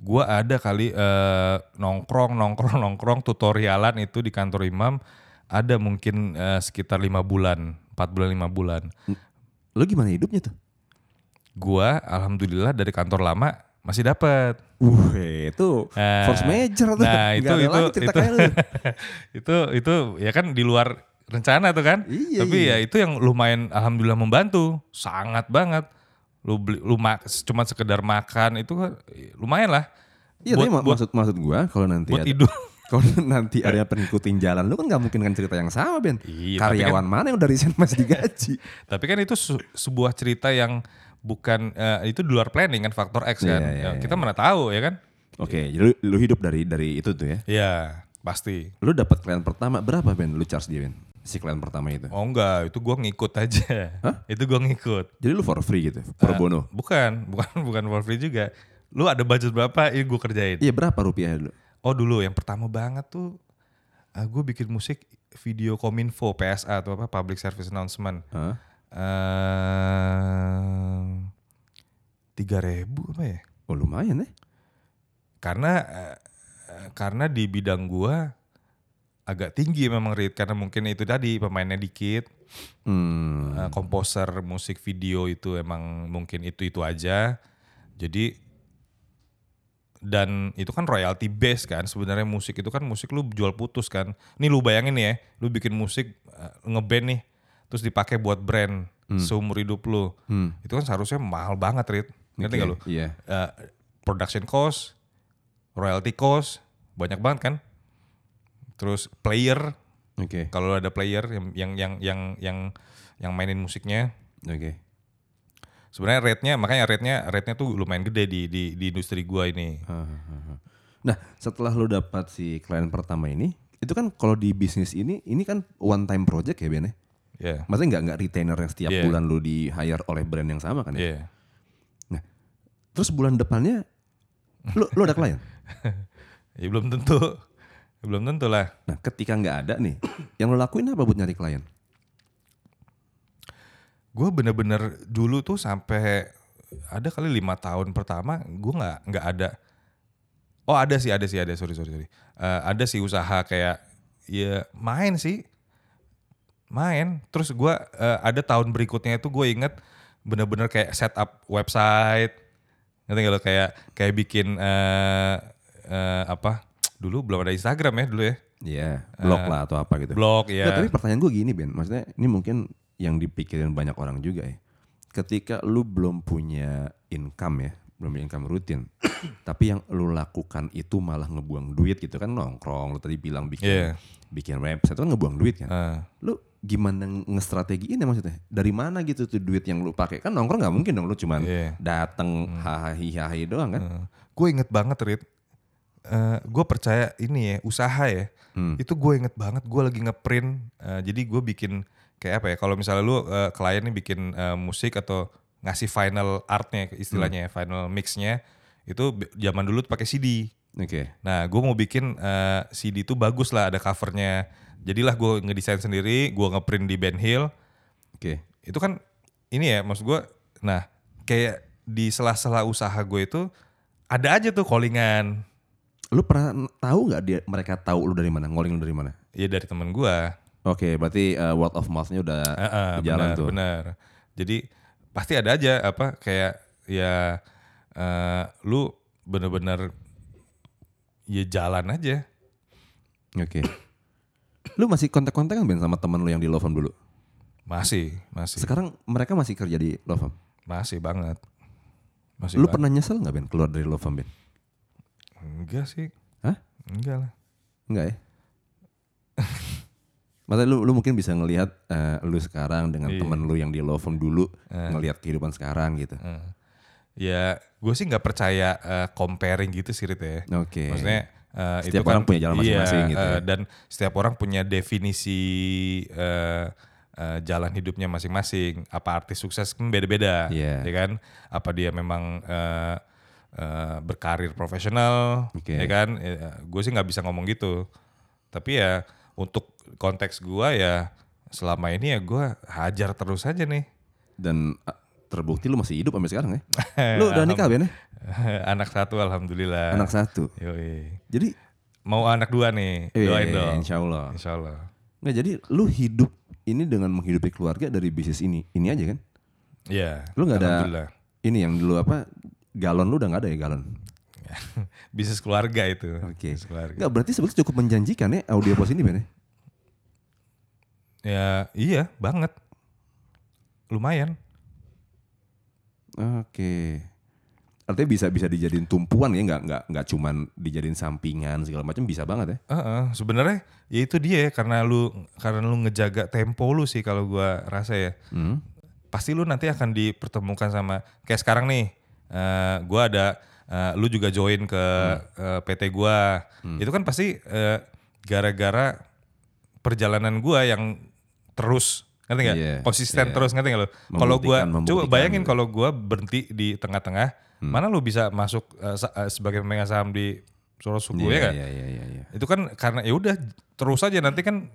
Gua 0.00 0.24
ada 0.24 0.56
kali 0.56 0.92
eh, 0.92 1.56
nongkrong, 1.76 2.32
nongkrong, 2.36 2.76
nongkrong 2.84 3.20
tutorialan 3.24 4.00
itu 4.00 4.24
di 4.24 4.32
kantor 4.32 4.64
Imam 4.68 5.00
ada 5.50 5.76
mungkin 5.76 6.36
eh, 6.36 6.60
sekitar 6.60 7.00
lima 7.00 7.20
bulan, 7.20 7.76
empat 7.96 8.08
bulan, 8.12 8.28
lima 8.32 8.48
bulan. 8.48 8.82
Lu 9.76 9.82
gimana 9.84 10.08
hidupnya 10.12 10.48
tuh? 10.48 10.54
Gua 11.56 12.00
alhamdulillah 12.00 12.72
dari 12.72 12.92
kantor 12.94 13.20
lama 13.20 13.52
masih 13.84 14.04
dapat. 14.04 14.56
Wah, 14.80 15.12
itu 15.20 15.92
Nah, 15.92 16.24
force 16.24 16.44
major 16.48 16.96
tuh. 16.96 17.04
Nah, 17.04 17.36
itu 17.36 17.52
itu 17.52 17.80
itu, 18.00 18.20
lu. 18.32 18.40
itu 19.44 19.56
itu 19.76 19.94
ya 20.24 20.30
kan 20.32 20.56
di 20.56 20.64
luar 20.64 21.09
rencana 21.30 21.70
tuh 21.70 21.80
kan. 21.80 21.98
Iya, 22.06 22.42
Tapi 22.42 22.58
iya. 22.58 22.76
ya 22.76 22.84
itu 22.84 22.98
yang 22.98 23.16
lumayan 23.16 23.70
alhamdulillah 23.70 24.18
membantu, 24.18 24.82
sangat 24.90 25.46
banget. 25.46 25.86
Lu 26.42 26.56
beli 26.56 26.80
lu 26.80 26.96
mak, 26.96 27.22
cuma 27.44 27.62
sekedar 27.62 28.00
makan 28.00 28.58
itu 28.58 28.72
kan 28.74 28.98
lumayan 29.36 29.70
lah. 29.70 29.84
Iya, 30.40 30.56
buat, 30.56 30.66
tapi 30.66 30.72
buat, 30.72 30.84
maksud 30.96 31.10
maksud 31.12 31.36
gua 31.36 31.68
kalau 31.68 31.86
nanti 31.86 32.10
buat 32.10 32.24
ada, 32.24 32.30
hidup. 32.32 32.50
kalau 32.90 33.04
nanti 33.22 33.58
ada 33.62 33.84
pengikutin 33.84 34.40
jalan 34.40 34.64
lu 34.66 34.74
kan 34.74 34.88
nggak 34.88 35.02
mungkin 35.04 35.20
kan 35.22 35.32
cerita 35.36 35.54
yang 35.54 35.70
sama 35.70 36.00
Ben. 36.00 36.16
Iya, 36.24 36.58
Karyawan 36.58 37.06
mana 37.06 37.30
yang 37.30 37.38
udah 37.38 37.48
resign 37.48 37.76
masih 37.76 38.02
digaji? 38.02 38.56
Tapi 38.90 39.04
kan 39.04 39.18
itu 39.20 39.36
su- 39.36 39.62
sebuah 39.76 40.10
cerita 40.16 40.48
yang 40.50 40.80
bukan 41.20 41.76
eh, 41.76 42.08
itu 42.08 42.24
di 42.24 42.32
luar 42.32 42.48
planning 42.48 42.88
kan 42.88 42.94
faktor 42.96 43.28
X 43.28 43.44
kan. 43.44 43.60
Iya, 43.60 43.70
iya, 43.70 43.82
Ya, 43.84 43.90
iya. 43.94 44.00
kita 44.00 44.16
mana 44.16 44.32
tahu 44.32 44.72
ya 44.72 44.80
kan? 44.80 44.94
Oke, 45.36 45.60
jadi 45.68 45.80
lu, 45.80 45.92
lu 46.04 46.16
hidup 46.16 46.40
dari 46.40 46.64
dari 46.64 46.96
itu 46.96 47.12
tuh 47.12 47.28
ya. 47.28 47.38
Iya, 47.44 47.72
pasti. 48.20 48.72
Lu 48.80 48.96
dapat 48.96 49.20
klien 49.20 49.44
pertama 49.44 49.84
berapa 49.84 50.08
Ben? 50.16 50.32
Lu 50.32 50.44
charge 50.44 50.72
dia 50.72 50.88
Ben? 50.88 50.96
Si 51.30 51.38
klien 51.38 51.62
pertama 51.62 51.94
itu. 51.94 52.10
Oh 52.10 52.26
enggak, 52.26 52.74
itu 52.74 52.78
gua 52.82 52.98
ngikut 52.98 53.32
aja. 53.38 53.94
Hah? 54.02 54.26
Itu 54.34 54.50
gua 54.50 54.58
ngikut. 54.58 55.22
Jadi 55.22 55.30
lu 55.30 55.46
for 55.46 55.62
free 55.62 55.86
gitu, 55.86 56.02
pro 56.18 56.34
bono. 56.34 56.66
Bukan, 56.74 57.22
bukan 57.30 57.54
bukan 57.62 57.84
for 57.86 58.02
free 58.02 58.18
juga. 58.18 58.50
Lu 58.90 59.06
ada 59.06 59.22
budget 59.22 59.54
berapa? 59.54 59.94
Ini 59.94 60.02
gua 60.10 60.18
kerjain. 60.18 60.58
Iya 60.58 60.74
berapa 60.74 60.98
rupiah 60.98 61.38
dulu? 61.38 61.54
Oh 61.86 61.94
dulu 61.94 62.18
yang 62.18 62.34
pertama 62.34 62.66
banget 62.66 63.06
tuh 63.06 63.38
ah, 64.12 64.26
gue 64.26 64.42
bikin 64.42 64.66
musik 64.68 65.06
video 65.46 65.78
kominfo 65.78 66.34
PSA 66.34 66.82
atau 66.82 66.98
apa 66.98 67.06
public 67.06 67.38
service 67.38 67.70
announcement. 67.70 68.26
Hah? 68.34 68.58
tiga 72.34 72.58
ribu 72.58 73.06
apa 73.14 73.22
ya? 73.22 73.38
Oh 73.70 73.78
lumayan 73.78 74.26
ya. 74.26 74.28
Karena 75.38 75.78
eh, 75.86 76.16
eh, 76.74 76.88
karena 76.90 77.30
di 77.30 77.46
bidang 77.46 77.86
gua 77.86 78.34
agak 79.30 79.54
tinggi 79.54 79.86
memang 79.86 80.12
Rit 80.12 80.34
karena 80.34 80.52
mungkin 80.52 80.90
itu 80.90 81.06
tadi 81.06 81.38
pemainnya 81.38 81.78
dikit, 81.78 82.26
Hmm. 82.82 83.54
eh, 83.54 83.70
komposer 83.70 84.42
musik 84.42 84.82
video 84.82 85.24
itu 85.24 85.54
emang 85.54 86.10
mungkin 86.10 86.42
itu 86.42 86.66
itu 86.66 86.82
aja. 86.82 87.38
Jadi 87.94 88.34
dan 90.00 90.56
itu 90.56 90.72
kan 90.72 90.88
royalty 90.88 91.28
base 91.28 91.68
kan 91.68 91.84
sebenarnya 91.84 92.24
musik 92.24 92.56
itu 92.56 92.72
kan 92.72 92.80
musik 92.80 93.12
lu 93.12 93.22
jual 93.30 93.52
putus 93.52 93.86
kan. 93.86 94.16
Nih 94.40 94.48
lu 94.48 94.58
bayangin 94.58 94.96
ya, 94.96 95.20
lu 95.38 95.46
bikin 95.46 95.70
musik 95.70 96.16
eh, 96.26 96.52
ngeband 96.64 97.06
nih 97.06 97.20
terus 97.68 97.80
dipakai 97.80 98.18
buat 98.18 98.40
brand. 98.40 98.88
seumur 99.10 99.58
hidup 99.58 99.82
lu. 99.90 100.14
Itu 100.62 100.78
kan 100.78 100.86
seharusnya 100.86 101.18
mahal 101.18 101.58
banget, 101.58 101.82
Rit. 101.90 102.08
Ngerti 102.38 102.54
gak 102.56 102.68
lu? 102.70 102.78
iya. 102.86 103.18
Eh, 103.26 103.50
production 104.06 104.46
cost, 104.46 104.94
royalty 105.74 106.14
cost, 106.14 106.62
banyak 106.94 107.18
banget 107.18 107.40
kan. 107.42 107.54
Terus 108.80 109.12
player, 109.20 109.76
Oke. 110.16 110.48
kalau 110.48 110.72
ada 110.72 110.88
player 110.88 111.28
yang 111.28 111.52
yang 111.52 111.70
yang 111.76 111.92
yang 112.00 112.20
yang, 112.40 112.58
yang 113.20 113.32
mainin 113.36 113.60
musiknya, 113.60 114.16
Oke. 114.48 114.80
sebenarnya 115.92 116.24
rate-nya 116.24 116.54
makanya 116.56 116.88
rate-nya 116.88 117.28
rate-nya 117.28 117.60
tuh 117.60 117.76
lumayan 117.76 118.08
gede 118.08 118.24
di 118.24 118.40
di 118.48 118.62
di 118.72 118.84
industri 118.88 119.20
gua 119.28 119.52
ini. 119.52 119.84
Nah, 121.04 121.16
setelah 121.36 121.76
lu 121.76 121.84
dapat 121.84 122.32
si 122.32 122.56
klien 122.64 122.88
pertama 122.88 123.28
ini, 123.28 123.52
itu 123.80 123.92
kan 123.92 124.08
kalau 124.08 124.32
di 124.32 124.56
bisnis 124.56 124.96
ini, 124.96 125.20
ini 125.28 125.44
kan 125.44 125.60
one 125.76 126.08
time 126.08 126.24
project 126.24 126.60
ya 126.64 126.68
Ben 126.72 126.88
ya? 126.88 126.92
Ya. 127.40 127.56
Maksudnya 127.68 127.88
nggak 127.96 128.02
nggak 128.04 128.18
retainer 128.20 128.56
yang 128.56 128.68
setiap 128.72 128.92
Iya. 128.92 129.04
bulan 129.08 129.24
lu 129.24 129.40
di 129.40 129.72
hire 129.72 130.04
oleh 130.08 130.24
brand 130.28 130.48
yang 130.48 130.60
sama 130.60 130.84
kan 130.84 130.92
ya? 130.96 131.00
Iya. 131.04 131.20
Terus 132.90 133.12
bulan 133.12 133.36
depannya 133.36 133.84
lu 134.72 134.84
lu 134.96 135.04
ada 135.04 135.12
klien. 135.12 135.36
Ya 136.60 136.68
belum 136.68 136.92
tentu. 136.92 137.16
Belum 138.00 138.24
tentu 138.24 138.48
lah. 138.48 138.72
Nah, 138.88 138.96
ketika 139.00 139.36
nggak 139.36 139.56
ada 139.66 139.74
nih, 139.76 140.00
yang 140.40 140.48
lu 140.48 140.56
lakuin 140.56 140.88
apa 140.88 141.04
buat 141.04 141.16
nyari 141.16 141.36
klien? 141.36 141.62
Gue 144.10 144.28
bener-bener 144.32 144.98
dulu 145.06 145.44
tuh 145.44 145.60
sampai 145.60 146.32
ada 146.90 147.08
kali 147.10 147.30
lima 147.30 147.54
tahun 147.58 147.90
pertama 147.94 148.42
gue 148.42 148.72
nggak 148.74 148.98
nggak 149.06 149.24
ada. 149.36 149.48
Oh 150.66 150.74
ada 150.74 150.96
sih 150.98 151.10
ada 151.10 151.26
sih 151.26 151.38
ada 151.38 151.54
sorry 151.54 151.76
sorry 151.76 151.90
sorry. 151.92 152.06
Eh, 152.40 152.60
ada 152.66 152.84
sih 152.88 152.98
usaha 153.02 153.42
kayak 153.46 153.78
ya 154.26 154.66
main 154.74 155.14
sih 155.20 155.46
main. 156.72 157.22
Terus 157.30 157.52
gue 157.54 157.74
ada 158.00 158.40
tahun 158.42 158.72
berikutnya 158.74 159.18
itu 159.18 159.28
gue 159.30 159.46
inget 159.50 159.74
bener-bener 160.24 160.66
kayak 160.66 160.94
setup 160.96 161.42
website. 161.46 162.34
Ngerti 163.06 163.20
gak 163.26 163.34
lo 163.34 163.40
kayak 163.42 163.68
kayak 163.94 164.14
bikin 164.14 164.58
eh 164.58 165.36
eh, 165.90 166.24
apa? 166.30 166.69
Dulu 167.00 167.24
belum 167.24 167.40
ada 167.40 167.50
Instagram 167.50 167.94
ya 167.96 168.06
dulu 168.06 168.22
ya. 168.22 168.34
Iya, 168.60 168.90
blog 169.16 169.42
lah 169.48 169.60
atau 169.64 169.80
apa 169.80 169.96
gitu. 169.98 170.12
Blog 170.12 170.52
ya. 170.52 170.68
Nggak, 170.68 170.76
tapi 170.76 170.88
pertanyaan 170.92 171.20
gue 171.20 171.32
gini 171.32 171.50
Ben, 171.50 171.72
maksudnya 171.72 172.04
ini 172.12 172.28
mungkin 172.28 172.68
yang 173.00 173.16
dipikirin 173.16 173.72
banyak 173.72 173.96
orang 173.96 174.20
juga 174.20 174.44
ya. 174.44 174.60
Ketika 175.10 175.64
lu 175.64 175.80
belum 175.80 176.20
punya 176.20 176.92
income 177.08 177.56
ya, 177.64 177.72
belum 177.96 178.10
punya 178.12 178.24
income 178.28 178.44
rutin, 178.46 178.80
tapi 179.48 179.72
yang 179.72 179.80
lu 179.88 180.12
lakukan 180.12 180.68
itu 180.70 181.00
malah 181.00 181.24
ngebuang 181.26 181.72
duit 181.72 181.96
gitu 181.98 182.20
kan 182.20 182.28
nongkrong, 182.28 182.92
lu 182.92 183.00
tadi 183.00 183.16
bilang 183.16 183.48
bikin 183.48 183.64
Iya. 183.64 183.88
bikin 184.28 184.60
website 184.60 184.92
itu 184.92 185.00
kan 185.00 185.08
ngebuang 185.08 185.36
duit 185.40 185.56
kan. 185.56 185.68
Eh, 185.72 185.96
Lu 186.22 186.36
gimana 186.60 187.08
ngestrategiin 187.24 187.96
ya 187.96 188.04
maksudnya? 188.04 188.36
Dari 188.46 188.70
mana 188.70 189.00
gitu 189.00 189.24
tuh 189.24 189.40
duit 189.40 189.64
yang 189.64 189.80
lu 189.80 189.90
pakai? 189.90 190.20
Kan 190.20 190.36
nongkrong 190.36 190.60
nggak 190.60 190.74
mungkin 190.76 190.92
dong 190.92 191.08
lu 191.08 191.16
cuman 191.16 191.40
Iya. 191.42 191.80
dateng 191.80 192.60
hahaha 192.60 192.92
hahaha 192.92 193.44
doang 193.48 193.70
kan? 193.72 193.82
gue 194.30 194.46
inget 194.52 194.68
banget 194.68 195.00
Rit. 195.00 195.22
Gue 196.44 196.64
percaya 196.64 197.12
ini 197.20 197.54
ya 197.54 197.56
usaha 197.62 198.04
ya. 198.08 198.26
Itu 198.80 198.96
gue 198.98 199.20
inget 199.20 199.34
banget 199.36 199.62
gue 199.64 199.82
lagi 199.82 200.00
ngeprint. 200.00 200.48
eh, 200.80 201.00
jadi 201.04 201.20
gue 201.28 201.40
bikin 201.44 201.84
kayak 202.18 202.42
apa 202.42 202.46
ya? 202.52 202.56
Kalau 202.58 202.74
misalnya 202.76 203.02
lu 203.04 203.24
eh, 203.28 203.50
klien 203.52 203.82
nih 203.84 203.94
bikin 203.94 204.20
eh, 204.34 204.56
musik 204.56 204.96
atau 204.96 205.30
ngasih 205.60 205.92
final 205.92 206.40
artnya 206.48 206.88
istilahnya 206.96 207.46
ya, 207.46 207.48
final 207.52 207.92
mixnya 207.92 208.40
itu 208.88 209.12
zaman 209.36 209.64
dulu 209.68 209.84
tuh 209.84 209.92
pakai 209.92 210.08
CD. 210.08 210.48
Oke. 210.78 211.10
Nah, 211.20 211.44
gue 211.46 211.60
mau 211.60 211.76
bikin 211.76 212.16
eh, 212.16 212.62
CD 212.72 213.02
itu 213.04 213.12
bagus 213.14 213.52
lah, 213.52 213.68
ada 213.68 213.78
covernya. 213.78 214.46
Jadilah 214.80 215.12
gue 215.12 215.44
ngedesain 215.44 215.82
sendiri, 215.82 216.32
gue 216.32 216.46
ngeprint 216.48 216.88
di 216.88 216.96
Ben 216.96 217.20
Hill. 217.20 217.52
Oke. 218.16 218.40
Itu 218.64 218.80
kan 218.80 218.98
ini 219.52 219.76
ya, 219.76 219.80
maksud 219.84 220.06
gue. 220.08 220.20
Nah, 220.64 220.88
kayak 221.28 221.66
di 221.84 222.08
sela-sela 222.08 222.64
usaha 222.64 222.96
gue 223.02 223.20
itu 223.26 223.50
ada 224.08 224.38
aja 224.38 224.48
tuh 224.50 224.64
callingan. 224.64 225.44
Lu 226.10 226.26
pernah 226.26 226.50
tahu 226.82 227.00
nggak 227.10 227.22
dia 227.22 227.38
mereka 227.46 227.78
tahu 227.78 228.10
lu 228.10 228.14
dari 228.18 228.30
mana? 228.30 228.50
Ngoling 228.50 228.76
lu 228.76 228.82
dari 228.82 228.94
mana? 228.94 229.10
Ya 229.30 229.46
dari 229.46 229.62
temen 229.62 229.94
gue. 229.94 230.16
Oke, 230.60 230.98
berarti 230.98 231.38
uh, 231.38 231.54
word 231.56 231.72
of 231.72 231.86
mouth-nya 231.88 232.20
udah 232.20 232.42
Heeh, 232.44 232.90
jalan 233.06 233.28
benar, 233.32 233.38
tuh. 233.38 233.46
benar. 233.48 233.82
Jadi 234.36 234.56
pasti 235.10 235.32
ada 235.38 235.54
aja 235.54 235.80
apa 235.82 236.14
kayak 236.18 236.52
ya 236.86 237.38
eh, 237.94 238.44
lu 238.66 238.90
bener-bener 239.22 239.94
ya 241.24 241.46
jalan 241.46 241.86
aja. 241.94 242.26
Oke. 243.38 243.62
lu 244.78 244.90
masih 244.90 245.08
kontak-kontakan 245.08 245.62
Ben 245.64 245.78
sama 245.80 245.96
temen 245.96 246.20
lu 246.20 246.28
yang 246.28 246.42
di 246.42 246.50
Lovem 246.50 246.74
dulu? 246.74 246.90
Masih, 247.64 248.18
masih, 248.34 248.58
Sekarang 248.58 248.98
mereka 249.06 249.38
masih 249.38 249.54
kerja 249.54 249.78
di 249.78 249.94
Lovem. 250.02 250.34
masih 250.66 250.98
banget. 250.98 251.38
Masih 252.34 252.58
Lu 252.58 252.66
banget. 252.66 252.74
pernah 252.74 252.88
nyesel 252.90 253.16
nggak 253.22 253.34
Ben 253.34 253.46
keluar 253.46 253.70
dari 253.70 253.86
Lovem 253.86 254.20
Ben? 254.20 254.28
Enggak 255.40 255.84
sih. 255.86 256.08
Hah? 256.40 256.56
Enggak 256.86 257.16
lah. 257.18 257.30
Enggak 257.86 258.04
ya? 258.06 258.14
Maksudnya 260.50 260.66
lu, 260.66 260.82
lu 260.82 260.92
mungkin 260.92 261.14
bisa 261.14 261.30
ngelihat 261.30 261.70
eh, 261.86 262.18
lu 262.22 262.34
sekarang 262.36 262.90
dengan 262.90 263.08
Iya. 263.08 263.22
temen 263.22 263.40
lu 263.40 263.54
yang 263.54 263.70
di 263.70 263.78
Lovem 263.78 264.18
dulu 264.18 264.50
ngelihat 264.68 265.18
kehidupan 265.18 265.50
sekarang 265.50 265.96
gitu. 265.96 266.16
Eh, 266.16 266.58
Ya, 267.20 267.58
gue 267.76 267.92
sih 267.92 268.06
nggak 268.06 268.22
percaya 268.22 268.78
eh, 268.80 269.08
comparing 269.12 269.68
gitu 269.70 269.90
sih 269.90 270.06
Rit 270.06 270.18
ya. 270.18 270.40
Oke. 270.56 270.88
Maksudnya 270.88 271.20
eh, 271.50 271.78
Setiap 271.84 271.90
itu 271.92 272.02
kan- 272.02 272.12
orang 272.12 272.24
punya 272.24 272.40
jalan 272.40 272.56
masing-masing 272.56 272.98
iya, 272.98 273.08
gitu 273.08 273.20
ya. 273.20 273.30
eh, 273.30 273.40
Dan 273.42 273.60
setiap 273.86 274.14
orang 274.16 274.34
punya 274.34 274.60
definisi 274.62 275.40
eh, 276.06 276.66
eh, 277.12 277.38
jalan 277.44 277.70
hidupnya 277.70 278.06
masing-masing. 278.06 278.86
Apa 278.88 279.20
artis 279.20 279.38
sukses 279.38 279.70
kan 279.70 279.90
beda-beda, 279.90 280.48
Iya. 280.48 280.80
ya 280.80 280.92
kan? 280.96 281.10
Apa 281.48 281.70
dia 281.70 281.90
memang 281.90 282.40
eh, 282.42 282.96
eh, 283.56 283.98
berkarir 284.04 284.52
profesional, 284.54 285.48
Oke. 285.56 285.74
ya 285.74 285.86
kan? 285.88 286.18
gue 286.66 286.80
sih 286.84 286.92
nggak 286.92 287.08
bisa 287.08 287.20
ngomong 287.24 287.48
gitu. 287.48 287.86
Tapi 288.50 288.82
ya 288.82 289.06
untuk 289.38 289.74
konteks 289.96 290.42
gue 290.42 290.68
ya 290.78 291.14
selama 291.50 291.90
ini 291.90 292.14
ya 292.14 292.18
gue 292.22 292.44
hajar 292.70 293.10
terus 293.14 293.46
aja 293.46 293.62
nih. 293.66 293.86
Dan 294.40 294.74
ah, 294.86 294.96
terbukti 295.30 295.70
lu 295.70 295.78
masih 295.78 296.00
hidup 296.00 296.16
sampai 296.16 296.30
sekarang 296.30 296.50
ya. 296.56 296.60
lu 297.20 297.30
udah 297.30 297.44
nikah 297.46 297.66
Ben 297.70 297.86
ya? 297.86 297.90
anak 298.72 298.90
satu 298.90 299.22
alhamdulillah. 299.22 299.94
Anak 299.96 300.10
satu. 300.10 300.50
Yoi. 300.58 301.22
Jadi 301.30 301.70
Mau 302.00 302.24
anak 302.24 302.48
dua 302.48 302.72
nih, 302.72 303.12
eh, 303.12 303.28
doain 303.28 303.52
dong. 303.52 303.84
insya 303.84 304.00
Allah. 304.00 304.32
Insya 304.32 304.56
Allah. 304.56 304.88
Nggak, 305.20 305.34
jadi 305.36 305.50
lu 305.68 305.84
hidup 305.84 306.32
ini 306.64 306.88
dengan 306.88 307.12
menghidupi 307.12 307.52
keluarga 307.52 307.92
dari 307.92 308.08
bisnis 308.08 308.40
ini. 308.40 308.64
Ini 308.72 308.86
aja 308.96 309.04
kan? 309.14 309.18
Iya. 309.84 310.24
Lu 310.32 310.48
nggak 310.48 310.60
ada 310.64 311.12
ini 311.40 311.64
yang 311.64 311.76
dulu 311.76 311.96
apa 312.00 312.28
galon 312.80 313.06
lu 313.12 313.20
udah 313.20 313.28
nggak 313.28 313.42
ada 313.44 313.50
ya 313.52 313.58
galon? 313.60 313.82
Bisnis 315.16 315.38
keluarga 315.38 315.86
itu. 315.86 316.18
Oke. 316.26 316.56
Keluarga. 316.56 316.96
Nggak 316.96 317.12
berarti 317.12 317.30
sebetulnya 317.36 317.60
cukup 317.62 317.74
menjanjikan 317.84 318.28
ya 318.34 318.40
audio 318.50 318.74
pos 318.74 318.90
ini 318.90 319.02
Ben 319.04 319.20
ya? 319.20 319.24
Ya 321.20 321.48
iya 321.76 322.02
banget. 322.16 322.50
Lumayan. 323.92 324.38
Oke. 326.16 327.04
Artinya 327.90 328.08
bisa 328.08 328.26
bisa 328.30 328.46
dijadiin 328.46 328.86
tumpuan 328.86 329.34
ya 329.34 329.42
nggak 329.42 329.62
nggak 329.66 329.82
nggak 329.90 330.06
cuman 330.14 330.46
dijadiin 330.54 330.94
sampingan 330.94 331.66
segala 331.66 331.82
macam 331.82 332.06
bisa 332.06 332.22
banget 332.22 332.54
ya. 332.54 332.58
Heeh, 332.70 333.02
sebenarnya 333.18 333.66
ya 333.90 334.00
itu 334.06 334.16
dia 334.22 334.46
ya 334.46 334.50
karena 334.54 334.86
lu 334.86 335.10
karena 335.42 335.66
lu 335.66 335.74
ngejaga 335.82 336.30
tempo 336.30 336.70
lu 336.70 336.86
sih 336.86 337.02
kalau 337.02 337.26
gua 337.26 337.66
rasa 337.66 337.98
ya. 337.98 338.12
Hmm. 338.30 338.62
Pasti 339.10 339.34
lu 339.34 339.42
nanti 339.42 339.66
akan 339.66 339.90
dipertemukan 339.90 340.70
sama 340.70 341.02
kayak 341.26 341.42
sekarang 341.42 341.66
nih. 341.66 341.90
Eh 342.30 342.76
gua 342.84 343.06
ada 343.06 343.26
eh, 343.66 343.92
lu 343.94 344.06
juga 344.06 344.30
join 344.30 344.64
ke 344.64 344.84
eh, 345.36 345.60
PT 345.62 345.90
gua. 345.90 346.46
Itu 346.76 346.88
kan 346.88 347.02
pasti 347.02 347.34
eh, 347.36 347.78
gara-gara 348.22 348.96
perjalanan 349.80 350.38
gua 350.38 350.62
yang 350.62 351.00
terus 351.52 352.06
ngerti 352.26 352.42
nggak? 352.42 352.56
Iya, 352.56 352.74
Konsisten 352.80 353.26
iya. 353.26 353.34
terus 353.34 353.50
ngerti 353.50 353.68
nggak 353.68 353.82
lu? 353.82 353.88
Kalau 354.14 354.36
gua 354.38 354.58
Membuktikan, 354.62 354.86
coba 354.86 355.02
bayangin 355.08 355.42
gitu. 355.42 355.50
kalau 355.50 355.64
gua 355.66 355.88
berhenti 355.90 356.46
di 356.48 356.76
tengah-tengah, 356.76 357.34
mana 357.60 357.90
lu 357.90 357.98
bisa 357.98 358.30
masuk 358.30 358.64
eh, 358.78 358.96
sebagai 359.26 359.60
pemegang 359.60 359.84
saham 359.84 360.10
di 360.10 360.38
Solo 360.78 360.96
Suku 360.96 361.28
ya 361.28 361.50
kan? 361.50 361.52
Iya 361.52 361.66
iya 361.68 361.86
iya 361.90 362.04
iya. 362.08 362.24
itu 362.32 362.46
kan 362.46 362.72
karena 362.72 363.04
ya 363.04 363.12
udah 363.12 363.34
terus 363.74 364.00
aja 364.00 364.16
nanti 364.20 364.40
kan 364.40 364.70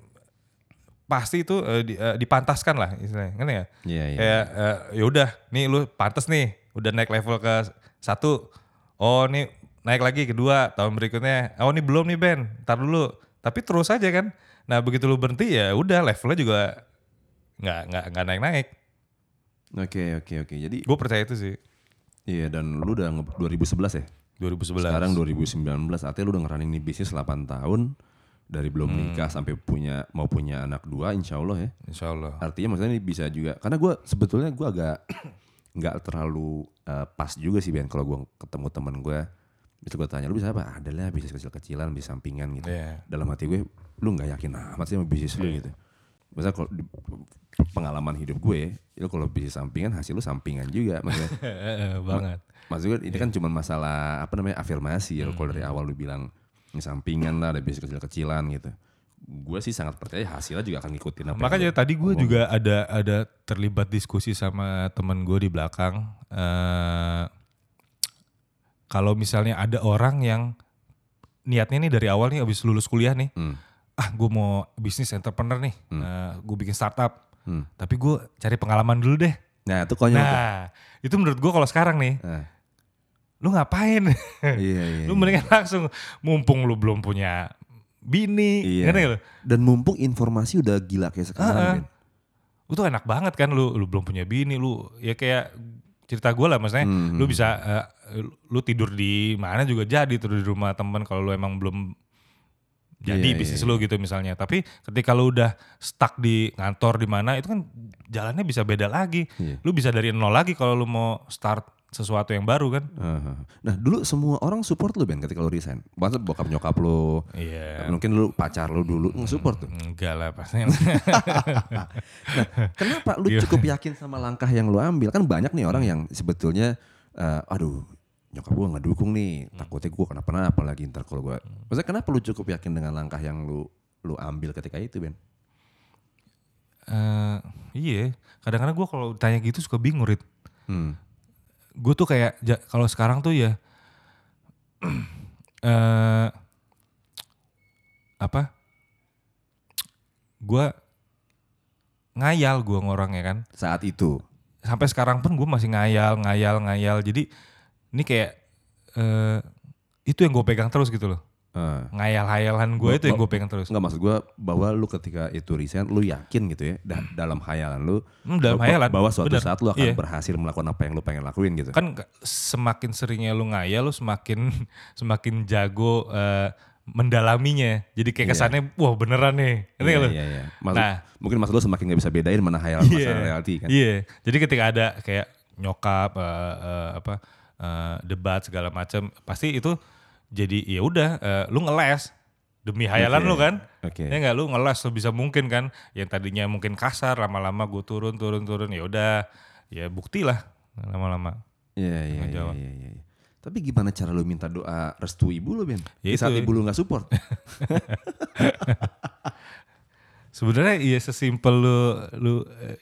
pasti 1.06 1.41
itu 1.41 1.56
di- 1.86 1.98
eh, 1.98 2.18
dipantaskan 2.18 2.76
lah 2.78 2.89
istilahnya 2.98 3.34
ngerti 3.34 3.52
nggak? 3.54 3.70
Iya 3.86 4.04
iya. 4.06 4.18
kayak 4.18 4.44
eh, 4.54 4.78
ya 4.98 5.04
udah 5.06 5.28
nih 5.50 5.63
lu 5.65 5.80
pantas 5.88 6.26
nih 6.26 6.54
udah 6.75 6.91
naik 6.91 7.09
level 7.09 7.35
ke 7.38 7.55
satu 7.97 8.51
oh 8.95 9.25
nih 9.25 9.47
naik 9.81 10.01
lagi 10.01 10.23
kedua 10.23 10.69
tahun 10.71 10.93
berikutnya 10.93 11.55
oh 11.57 11.69
ini 11.69 11.79
belum 11.79 12.05
nih 12.05 12.17
Ben 12.17 12.39
ntar 12.61 12.75
dulu 12.75 13.09
tapi 13.39 13.59
terus 13.59 13.88
aja 13.88 14.05
kan 14.07 14.29
nah 14.65 14.79
begitu 14.79 15.05
lu 15.05 15.15
berhenti 15.15 15.51
ya 15.51 15.71
udah 15.71 16.03
levelnya 16.03 16.38
juga 16.38 16.59
nggak 17.57 17.81
nggak 17.88 18.05
nggak 18.11 18.25
naik 18.25 18.41
naik 18.41 18.67
Oke 19.75 20.15
oke 20.15 20.35
oke. 20.41 20.55
Jadi 20.55 20.77
gue 20.81 20.97
percaya 20.97 21.21
itu 21.21 21.35
sih 21.35 21.53
iya 22.23 22.47
dan 22.47 22.79
lu 22.79 22.91
udah 22.91 23.11
nge- 23.11 23.35
2011 23.35 23.75
ya? 23.93 24.03
2011 24.38 24.81
Sekarang 24.81 25.11
2019 25.11 25.67
artinya 26.01 26.23
lu 26.23 26.31
udah 26.31 26.43
ngerunning 26.43 26.69
nih 26.71 26.81
bisnis 26.81 27.11
8 27.11 27.23
tahun 27.45 27.91
dari 28.45 28.69
belum 28.69 28.88
Hmm. 28.88 28.97
nikah 29.11 29.27
sampai 29.27 29.53
punya 29.53 30.07
mau 30.11 30.25
punya 30.25 30.63
anak 30.63 30.85
dua 30.85 31.11
insya 31.11 31.35
Allah 31.35 31.57
ya 31.57 31.69
Insya 31.85 32.07
Allah. 32.09 32.38
artinya 32.38 32.71
maksudnya 32.71 32.93
ini 32.93 33.01
bisa 33.01 33.25
juga 33.27 33.57
karena 33.57 33.75
gue 33.75 33.93
sebetulnya 34.03 34.49
gue 34.49 34.63
agak 34.65 34.97
nggak 35.75 36.07
terlalu 36.07 36.63
eh, 36.88 37.05
pas 37.05 37.31
juga 37.35 37.59
sih 37.59 37.75
Ben 37.75 37.91
kalau 37.91 38.03
gue 38.07 38.17
ketemu 38.39 38.67
temen 38.71 38.95
gue 39.03 39.19
bisa 39.85 40.01
gue 40.01 40.09
tanya 40.09 40.25
lu 40.31 40.39
bisa 40.39 40.49
apa? 40.49 40.81
Adalah 40.81 41.13
bisnis 41.13 41.29
kecil-kecilan 41.35 41.93
bisnis 41.93 42.09
sampingan 42.09 42.49
gitu. 42.57 42.67
Iya. 42.71 43.05
dalam 43.05 43.29
hati 43.29 43.45
gue 43.45 43.61
lu 44.01 44.09
nggak 44.17 44.33
yakin 44.33 44.51
amat 44.75 44.85
sih 44.89 44.95
sama 44.97 45.05
bisnis 45.05 45.38
lu 45.38 45.61
gitu. 45.61 45.69
Maksudnya 46.33 46.53
kalau 46.57 46.69
pengalaman 47.71 48.15
hidup 48.17 48.41
gue 48.41 48.75
itu 48.97 49.07
kalau 49.07 49.29
bisnis 49.29 49.53
sampingan 49.53 49.93
hasil 49.93 50.17
lu 50.17 50.23
sampingan 50.23 50.65
juga 50.73 51.03
maksudnya. 51.05 51.29
Banget. 52.09 52.39
maksud 52.65 52.85
gue 52.89 52.99
ini 53.05 53.17
kan 53.21 53.29
cuma 53.29 53.45
masalah 53.45 54.25
apa 54.25 54.33
namanya 54.33 54.57
afirmasi 54.57 55.21
ya 55.21 55.29
kalau 55.38 55.53
dari 55.53 55.61
awal 55.61 55.85
lu 55.85 55.93
bilang 55.93 56.33
sampingan 56.73 57.38
lah 57.38 57.53
ada 57.53 57.61
bisnis 57.61 57.85
kecil-kecilan 57.85 58.41
gitu 58.57 58.73
gue 59.25 59.59
sih 59.59 59.73
sangat 59.73 59.97
percaya 59.97 60.21
hasilnya 60.29 60.61
juga 60.61 60.77
akan 60.79 60.91
ngikutin 60.93 61.25
apa 61.27 61.39
Makanya 61.39 61.71
tadi 61.71 61.93
gue 61.93 62.13
juga 62.15 62.45
ada 62.45 62.85
ada 62.85 63.17
terlibat 63.43 63.89
diskusi 63.89 64.31
sama 64.31 64.85
temen 64.91 65.25
gue 65.25 65.41
di 65.41 65.49
belakang. 65.49 66.05
eh 66.29 67.25
kalau 68.85 69.17
misalnya 69.17 69.57
ada 69.57 69.81
orang 69.81 70.21
yang 70.21 70.41
niatnya 71.43 71.77
nih 71.79 71.91
dari 71.91 72.07
awal 72.07 72.29
nih 72.29 72.41
abis 72.41 72.61
lulus 72.63 72.85
kuliah 72.85 73.13
nih, 73.13 73.33
Hmm. 73.33 73.57
ah 73.93 74.09
gue 74.09 74.29
mau 74.29 74.69
bisnis 74.75 75.09
entrepreneur 75.11 75.57
nih, 75.57 75.73
gue 76.39 76.55
bikin 76.55 76.73
startup, 76.73 77.29
Hmm. 77.43 77.65
tapi 77.75 77.97
gue 77.97 78.17
cari 78.35 78.55
pengalaman 78.55 78.97
dulu 78.97 79.17
deh. 79.19 79.35
nah 79.65 79.81
itu 79.81 79.97
konyol. 79.97 80.21
Nah 80.21 80.69
itu 81.01 81.15
menurut 81.17 81.41
gue 81.41 81.49
kalau 81.49 81.65
sekarang 81.65 81.97
nih, 81.97 82.21
Nah, 82.21 82.45
lu 83.41 83.49
ngapain? 83.49 84.05
iya 84.45 84.83
iya 84.85 85.05
lu 85.09 85.17
mendingan 85.17 85.49
langsung 85.49 85.89
mumpung 86.21 86.63
lu 86.63 86.77
belum 86.77 87.01
punya 87.01 87.49
bini, 88.06 88.62
Iya. 88.62 88.84
ngerti 88.86 89.00
nggak 89.00 89.12
lu? 89.12 89.20
Dan 89.41 89.60
mumpung 89.60 89.98
informasi 89.98 90.62
udah 90.62 90.78
gila 90.80 91.10
kayak 91.10 91.28
sekarang. 91.28 91.78
Ben. 91.82 91.94
lu 92.65 92.74
tuh 92.74 92.82
enak 92.84 93.04
banget 93.04 93.34
kan 93.36 93.50
lu 93.50 93.74
lu 93.74 93.86
belum 93.86 94.02
punya 94.04 94.24
bini 94.24 94.56
lu 94.56 94.74
ya 94.98 95.13
kayak 95.13 95.54
cerita 96.06 96.30
gue 96.32 96.46
lah 96.46 96.58
maksudnya 96.58 96.82
Hmm. 96.84 97.13
lu 97.13 97.26
bisa 97.26 97.48
eh, 97.62 97.86
lu 98.48 98.58
tidur 98.60 98.89
di 98.89 99.34
mana 99.36 99.62
juga 99.63 99.86
jadi 99.86 100.10
tidur 100.12 100.34
di 100.34 100.41
rumah 100.44 100.74
temen 100.74 101.02
kalau 101.02 101.22
lu 101.22 101.32
emang 101.32 101.58
belum 101.58 101.94
jadi 102.98 103.22
Iya, 103.22 103.38
bisnis 103.38 103.62
iya, 103.62 103.68
lu 103.68 103.78
gitu 103.78 103.94
misalnya 103.98 104.34
tapi 104.34 104.65
ketika 104.82 105.13
lu 105.13 105.30
udah 105.30 105.54
stuck 105.78 106.18
di 106.18 106.50
kantor 106.50 106.98
di 106.98 107.06
mana 107.06 107.38
itu 107.38 107.46
kan 107.46 107.70
jalannya 108.04 108.41
bisa 108.41 108.63
beda 108.63 108.88
lagi 108.88 109.30
Iya. 109.36 109.62
lu 109.62 109.70
bisa 109.70 109.89
dari 109.89 110.10
nol 110.10 110.32
lagi 110.32 110.58
kalau 110.58 110.74
lu 110.74 110.88
mau 110.88 111.22
start 111.28 111.70
sesuatu 111.95 112.36
yang 112.36 112.43
baru 112.43 112.75
kan. 112.75 112.84
Nah 113.63 113.75
dulu 113.79 114.03
semua 114.03 114.36
orang 114.43 114.67
support 114.67 114.91
lu 114.99 115.08
Ben 115.08 115.23
ketika 115.23 115.39
lu 115.39 115.47
resign. 115.47 115.79
Maksudnya 115.95 116.27
bokap 116.27 116.51
nyokap 116.51 116.75
lu, 116.75 117.23
iya 117.31 117.88
mungkin 117.88 118.12
lu 118.12 118.36
pacar 118.36 118.67
lu 118.67 118.84
dulu 118.84 119.15
nge-support 119.15 119.63
tuh. 119.63 119.71
enggak 119.71 120.12
lah 120.12 120.36
pasti 120.36 120.60
Kenapa 122.79 123.15
lu 123.15 123.31
cukup 123.39 123.63
yakin 123.63 123.95
sama 123.95 124.19
langkah 124.19 124.51
yang 124.51 124.67
lu 124.67 124.75
ambil? 124.75 125.08
Kan 125.15 125.23
banyak 125.23 125.55
nih 125.55 125.63
orang 125.63 125.88
yang 125.88 125.99
sebetulnya, 126.12 126.75
eh, 127.15 127.41
aduh 127.47 127.88
nyokap 128.36 128.51
gua 128.51 128.67
nggak 128.75 128.84
dukung 128.84 129.15
nih, 129.15 129.47
takutnya 129.55 129.89
gua 129.95 130.05
kenapa-napa 130.12 130.62
lagi 130.67 130.84
ntar 130.91 131.08
kalau 131.08 131.23
gua. 131.23 131.39
Maksudnya 131.71 131.88
kenapa 131.88 132.12
lu 132.12 132.19
cukup 132.19 132.60
yakin 132.60 132.75
dengan 132.75 132.91
langkah 132.91 133.23
yang 133.23 133.47
lu 133.47 133.71
lu 134.03 134.19
ambil 134.19 134.51
ketika 134.51 134.75
itu 134.75 134.99
Ben? 134.99 135.15
Eh, 136.86 137.38
iya 137.73 138.13
kadang-kadang 138.45 138.77
gue 138.77 138.86
kalau 138.86 139.08
tanya 139.17 139.41
gitu 139.41 139.58
suka 139.58 139.81
bingung 139.81 140.05
Rit 140.05 140.21
Hmm. 140.65 140.97
Gue 141.75 141.93
tuh 141.93 142.07
kayak 142.07 142.39
ja- 142.41 142.61
kalau 142.71 142.88
sekarang 142.88 143.19
tuh 143.19 143.35
ya 143.35 143.59
eh 145.65 146.27
apa? 148.15 148.55
Gue 150.39 150.71
ngayal 152.15 152.63
gue 152.63 152.79
ngorangnya 152.79 153.21
kan. 153.23 153.38
Saat 153.51 153.83
itu. 153.83 154.19
sampai 154.65 154.89
sekarang 154.89 155.21
pun 155.21 155.38
gue 155.38 155.45
masih 155.45 155.69
ngayal 155.69 156.17
ngayal 156.25 156.57
ngayal. 156.57 156.97
Jadi 157.05 157.29
ini 157.93 158.01
kayak 158.01 158.31
eh 158.97 159.39
itu 160.05 160.25
yang 160.25 160.33
gue 160.33 160.45
pegang 160.45 160.69
terus 160.73 160.89
gitu 160.89 161.05
loh 161.09 161.21
Eh. 161.56 161.82
ngayal-hayalan 161.89 162.76
gue 162.76 162.91
itu 162.94 163.08
yang 163.08 163.15
gue 163.15 163.26
pegang 163.26 163.48
terus 163.48 163.68
Enggak 163.68 163.80
maksud 163.82 164.00
gue 164.00 164.15
bahwa 164.36 164.68
lu 164.70 164.86
ketika 164.86 165.32
itu 165.32 165.56
resign 165.56 165.88
lu 165.88 166.04
yakin 166.04 166.52
gitu 166.52 166.63
ya 166.65 166.76
da- 166.82 167.08
dalam 167.15 167.39
hayalan 167.39 167.80
lu 167.80 167.98
Hmm, 168.22 168.38
dalam 168.38 168.56
bahwa- 168.56 168.68
hayalan, 168.68 168.89
bahwa 168.91 169.10
suatu 169.10 169.32
bener. 169.32 169.39
saat 169.41 169.60
lu 169.60 169.72
akan 169.72 169.80
Iya. 169.82 169.96
berhasil 169.96 170.34
melakukan 170.34 170.68
apa 170.68 170.82
yang 170.84 170.94
lu 170.94 171.02
pengen 171.02 171.24
lakuin 171.24 171.56
gitu. 171.56 171.72
kan 171.72 171.96
semakin 172.20 172.91
seringnya 172.91 173.32
lu 173.32 173.48
ngayal 173.48 173.82
lu 173.82 173.91
semakin 173.91 174.52
semakin 175.00 175.44
jago 175.46 176.12
eh, 176.12 176.52
mendalaminya 176.86 177.82
jadi 177.91 178.10
kayak 178.10 178.28
Iya. 178.28 178.34
kesannya 178.36 178.62
wah 178.76 178.94
beneran 178.94 179.34
nih 179.34 179.56
ngerti 179.76 179.91
lu? 179.96 180.10
iya, 180.12 180.24
iya. 180.24 180.44
Maksud, 180.60 180.78
Nah. 180.78 180.96
mungkin 181.18 181.38
maksud 181.39 181.54
lu 181.54 181.63
semakin 181.63 181.84
gak 181.88 182.00
bisa 182.00 182.10
bedain 182.10 182.39
mana 182.39 182.58
hayalan 182.58 182.86
mana 182.86 183.22
reality 183.24 183.54
kan. 183.58 183.68
Iya. 183.70 183.94
Jadi 184.22 184.38
ketika 184.38 184.63
ada 184.70 184.86
kayak 185.00 185.26
nyokap 185.56 186.12
eh, 186.13 186.26
eh, 186.62 186.89
apa 187.00 187.13
eh, 187.56 187.96
debat 188.04 188.41
segala 188.41 188.68
macam, 188.70 189.08
pasti 189.24 189.56
itu 189.56 189.72
jadi 190.36 190.60
ya 190.67 190.84
udah 190.84 191.10
eh, 191.17 191.45
lu 191.48 191.63
ngeles 191.63 192.12
demi 192.62 192.86
hayalan 192.86 193.24
Oke. 193.24 193.30
lu 193.30 193.36
kan. 193.38 193.54
Oke. 193.82 194.04
Ya 194.04 194.17
enggak 194.19 194.36
lu 194.36 194.52
ngeles 194.52 194.78
sebisa 194.78 195.15
mungkin 195.15 195.48
kan. 195.48 195.71
Yang 195.95 196.12
tadinya 196.12 196.43
mungkin 196.45 196.76
kasar 196.76 197.15
lama-lama 197.15 197.63
gue 197.65 197.82
turun 197.82 198.19
turun 198.19 198.43
turun 198.43 198.67
ya 198.69 198.84
udah 198.84 199.24
ya 199.71 199.88
bukti 199.88 200.28
lah 200.28 200.43
lama-lama. 200.76 201.39
Iya, 201.76 201.88
iya, 201.88 202.02
iya, 202.08 202.19
Ngejawab. 202.28 202.56
iya, 202.56 202.71
iya. 202.71 202.89
Tapi 203.39 203.62
gimana 203.62 203.93
cara 203.93 204.10
lu 204.10 204.26
minta 204.26 204.50
doa 204.50 204.98
restu 204.98 205.30
ibu 205.30 205.54
lu 205.54 205.63
Ben? 205.63 205.78
Di 206.02 206.12
Ya 206.12 206.17
saat 206.17 206.34
itu. 206.34 206.41
ibu 206.41 206.50
lu 206.52 206.65
gak 206.65 206.74
support. 206.74 207.06
Sebenarnya 210.36 210.76
iya 210.82 211.00
sesimpel 211.00 211.54
lu 211.63 211.78
lu 212.19 212.34
eh, 212.60 212.78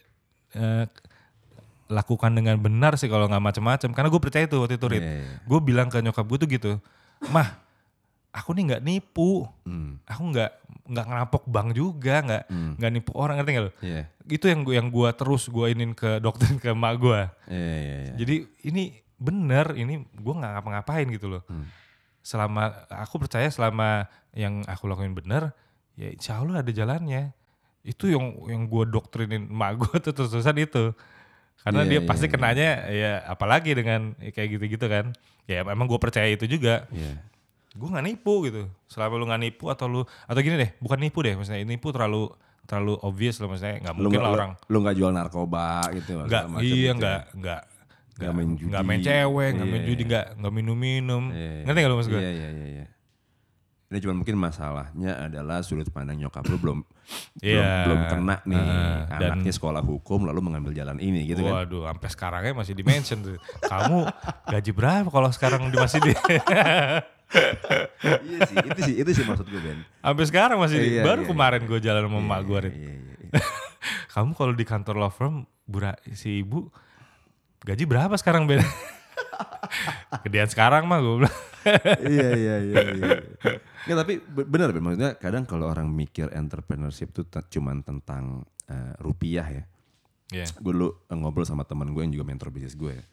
eh, 0.55 0.85
lakukan 1.91 2.33
dengan 2.33 2.57
benar 2.57 2.97
sih 2.97 3.05
kalau 3.05 3.29
nggak 3.29 3.43
macam-macam. 3.43 3.89
Karena 3.93 4.09
gue 4.09 4.21
percaya 4.23 4.43
itu 4.47 4.57
waktu 4.57 4.75
itu 4.79 4.87
Rit. 4.89 5.03
Iya, 5.03 5.13
iya. 5.21 5.35
Gue 5.45 5.59
bilang 5.61 5.91
ke 5.91 6.01
nyokap 6.01 6.25
gue 6.25 6.37
tuh 6.41 6.49
gitu, 6.49 6.71
mah 7.29 7.59
aku 8.33 8.49
nih 8.57 8.63
nggak 8.73 8.83
nipu, 8.83 9.45
Hmm. 9.63 10.01
aku 10.03 10.23
nggak 10.33 10.51
nggak 10.83 11.05
ngerampok 11.07 11.43
bank 11.47 11.69
juga, 11.71 12.15
nggak 12.19 12.43
nggak 12.81 12.91
nipu 12.91 13.11
orang 13.15 13.39
ngerti 13.39 13.51
nggak? 13.53 13.75
Iya. 13.79 14.01
Itu 14.25 14.45
yang 14.49 14.65
gua 14.65 14.73
yang 14.75 14.87
gue 14.89 15.09
terus 15.13 15.43
gue 15.47 15.65
inin 15.69 15.93
ke 15.93 16.17
dokter 16.19 16.49
ke 16.57 16.73
emak 16.73 16.93
gue. 16.97 17.21
Iya, 17.47 17.75
iya, 17.77 17.97
iya. 18.09 18.13
Jadi 18.17 18.35
ini 18.65 18.83
bener, 19.15 19.77
ini 19.77 20.03
gue 20.03 20.33
nggak 20.33 20.51
ngapa-ngapain 20.59 21.07
gitu 21.13 21.29
loh. 21.29 21.43
Hmm. 21.47 21.69
Selama 22.19 22.71
aku 22.89 23.19
percaya 23.19 23.47
selama 23.47 24.07
yang 24.33 24.65
aku 24.65 24.89
lakuin 24.89 25.13
bener, 25.13 25.53
ya 25.93 26.09
insya 26.09 26.41
Allah 26.41 26.65
ada 26.65 26.71
jalannya. 26.73 27.31
Itu 27.83 28.07
yang 28.07 28.33
yang 28.47 28.65
gue 28.67 28.83
doktrinin 28.89 29.47
emak 29.47 29.77
gue 29.77 29.95
tuh 30.01 30.11
terus-terusan 30.17 30.57
itu. 30.57 30.91
Karena 31.59 31.81
Iya, 31.81 31.89
dia 31.89 31.99
iya, 31.99 32.07
pasti 32.07 32.25
iya. 32.25 32.31
kenanya 32.31 32.69
ya 32.89 33.11
apalagi 33.25 33.71
dengan 33.71 34.01
kayak 34.17 34.49
gitu-gitu 34.51 34.85
kan. 34.85 35.13
Ya 35.43 35.61
emang 35.61 35.85
gue 35.85 35.97
percaya 35.97 36.27
itu 36.27 36.43
juga. 36.45 36.87
Iya. 36.89 37.19
Gue 37.71 37.87
nggak 37.87 38.05
nipu 38.05 38.43
gitu. 38.43 38.65
Selama 38.85 39.13
lu 39.15 39.25
nggak 39.25 39.41
nipu 39.41 39.65
atau 39.67 39.85
lu 39.85 40.01
atau 40.03 40.39
gini 40.39 40.55
deh, 40.55 40.71
bukan 40.77 40.97
nipu 40.97 41.19
deh. 41.19 41.33
Maksudnya 41.33 41.61
nipu 41.61 41.89
terlalu 41.89 42.31
terlalu 42.63 42.95
obvious 43.01 43.37
loh 43.37 43.47
maksudnya 43.47 43.75
nggak 43.77 43.93
Lu 43.93 44.01
mungkin 44.01 44.11
nggak 44.13 44.23
lah 44.23 44.29
lu- 44.29 44.37
orang 44.39 44.51
Lu 44.65 44.77
gak 44.79 44.95
jual 44.95 45.11
narkoba 45.11 45.67
gitu. 45.91 46.11
nggak 46.21 46.43
iya 46.59 46.71
gitu. 46.89 46.95
nggak 46.95 47.21
nggak 47.35 47.61
nggak 48.13 48.31
main 48.31 48.49
judi. 48.53 48.69
nggak 48.69 48.83
main 48.85 49.01
cewek 49.01 49.49
nggak 49.51 49.67
main 49.67 49.81
Iya. 49.81 49.87
judi 49.89 50.03
nggak 50.05 50.25
nggak 50.37 50.53
minum 50.53 50.77
minum 50.77 51.23
Iya, 51.27 51.43
iya. 51.43 51.63
ngerti 51.65 51.77
nggak 51.77 51.89
lu 51.89 51.97
maksud 51.97 52.11
gue 52.11 52.21
Iya, 52.21 52.31
iya, 52.31 52.49
iya, 52.49 52.65
iya. 52.69 52.85
Ini 53.93 54.01
cuma 54.01 54.17
mungkin 54.17 54.35
masalahnya 54.35 55.29
adalah 55.29 55.61
sudut 55.61 55.85
pandang 55.87 56.17
nyokap 56.17 56.41
lu 56.43 56.57
belum 56.57 56.79
belum, 56.81 56.89
Iya. 57.45 57.85
belum 57.85 57.99
kena 58.09 58.35
nih 58.41 58.65
dan- 59.13 59.37
anaknya 59.37 59.53
sekolah 59.53 59.85
hukum 59.85 60.25
lalu 60.25 60.41
mengambil 60.41 60.73
jalan 60.73 60.97
ini 60.97 61.29
gitu 61.29 61.45
kan. 61.45 61.61
Waduh, 61.61 61.85
sampai 61.85 62.09
sekarangnya 62.09 62.53
masih 62.57 62.73
di 62.73 62.81
mention 62.81 63.21
tuh. 63.21 63.37
Kamu 63.61 64.09
gaji 64.49 64.71
berapa 64.73 65.07
kalau 65.07 65.29
sekarang 65.29 65.69
di 65.69 65.77
masih 65.77 66.01
di 66.01 66.09
iya 68.29 68.39
sih, 68.45 68.55
itu 68.57 68.79
sih 68.81 68.95
itu 69.01 69.09
sih 69.11 69.25
maksud 69.25 69.45
gue 69.45 69.57
Ben. 69.57 69.79
sampai 69.99 70.25
sekarang 70.25 70.57
masih 70.57 70.77
di, 70.77 70.87
Iya, 70.97 71.03
baru 71.03 71.21
iya, 71.21 71.29
kemarin 71.29 71.61
gue 71.65 71.79
jalan 71.79 72.01
sama 72.05 72.17
emak 72.19 72.41
gue. 72.43 72.59
Iya, 72.59 72.73
iya, 72.73 72.93
iya. 72.93 73.41
Kamu 74.13 74.31
kalau 74.33 74.53
di 74.53 74.61
kantor 74.61 74.95
law 74.97 75.09
firm 75.09 75.35
bura, 75.65 75.93
si 76.13 76.41
ibu 76.41 76.69
gaji 77.61 77.85
berapa 77.85 78.13
sekarang 78.17 78.45
Ben? 78.45 78.61
Gedean 80.23 80.47
sekarang 80.47 80.85
mah 80.85 80.99
gue 80.99 81.15
bilang. 81.19 81.37
iya 82.05 82.29
iya 82.31 82.55
iya 82.61 82.77
iya. 82.93 83.09
Nggak, 83.83 83.97
tapi 83.97 84.13
be- 84.19 84.45
benar 84.45 84.69
Ben 84.69 84.81
maksudnya 84.81 85.15
kadang 85.15 85.43
kalau 85.43 85.67
orang 85.67 85.87
mikir 85.87 86.27
entrepreneurship 86.29 87.09
itu 87.09 87.23
cuman 87.25 87.81
tentang 87.81 88.41
eh, 88.65 88.93
rupiah 88.99 89.45
ya. 89.45 89.63
Iya. 90.31 90.45
Gue 90.57 90.71
dulu 90.71 90.89
eh, 91.03 91.15
ngobrol 91.15 91.43
sama 91.43 91.63
teman 91.63 91.89
gue 91.89 92.01
yang 92.01 92.11
juga 92.11 92.25
mentor 92.25 92.49
bisnis 92.49 92.73
gue. 92.73 92.93
ya. 92.93 93.05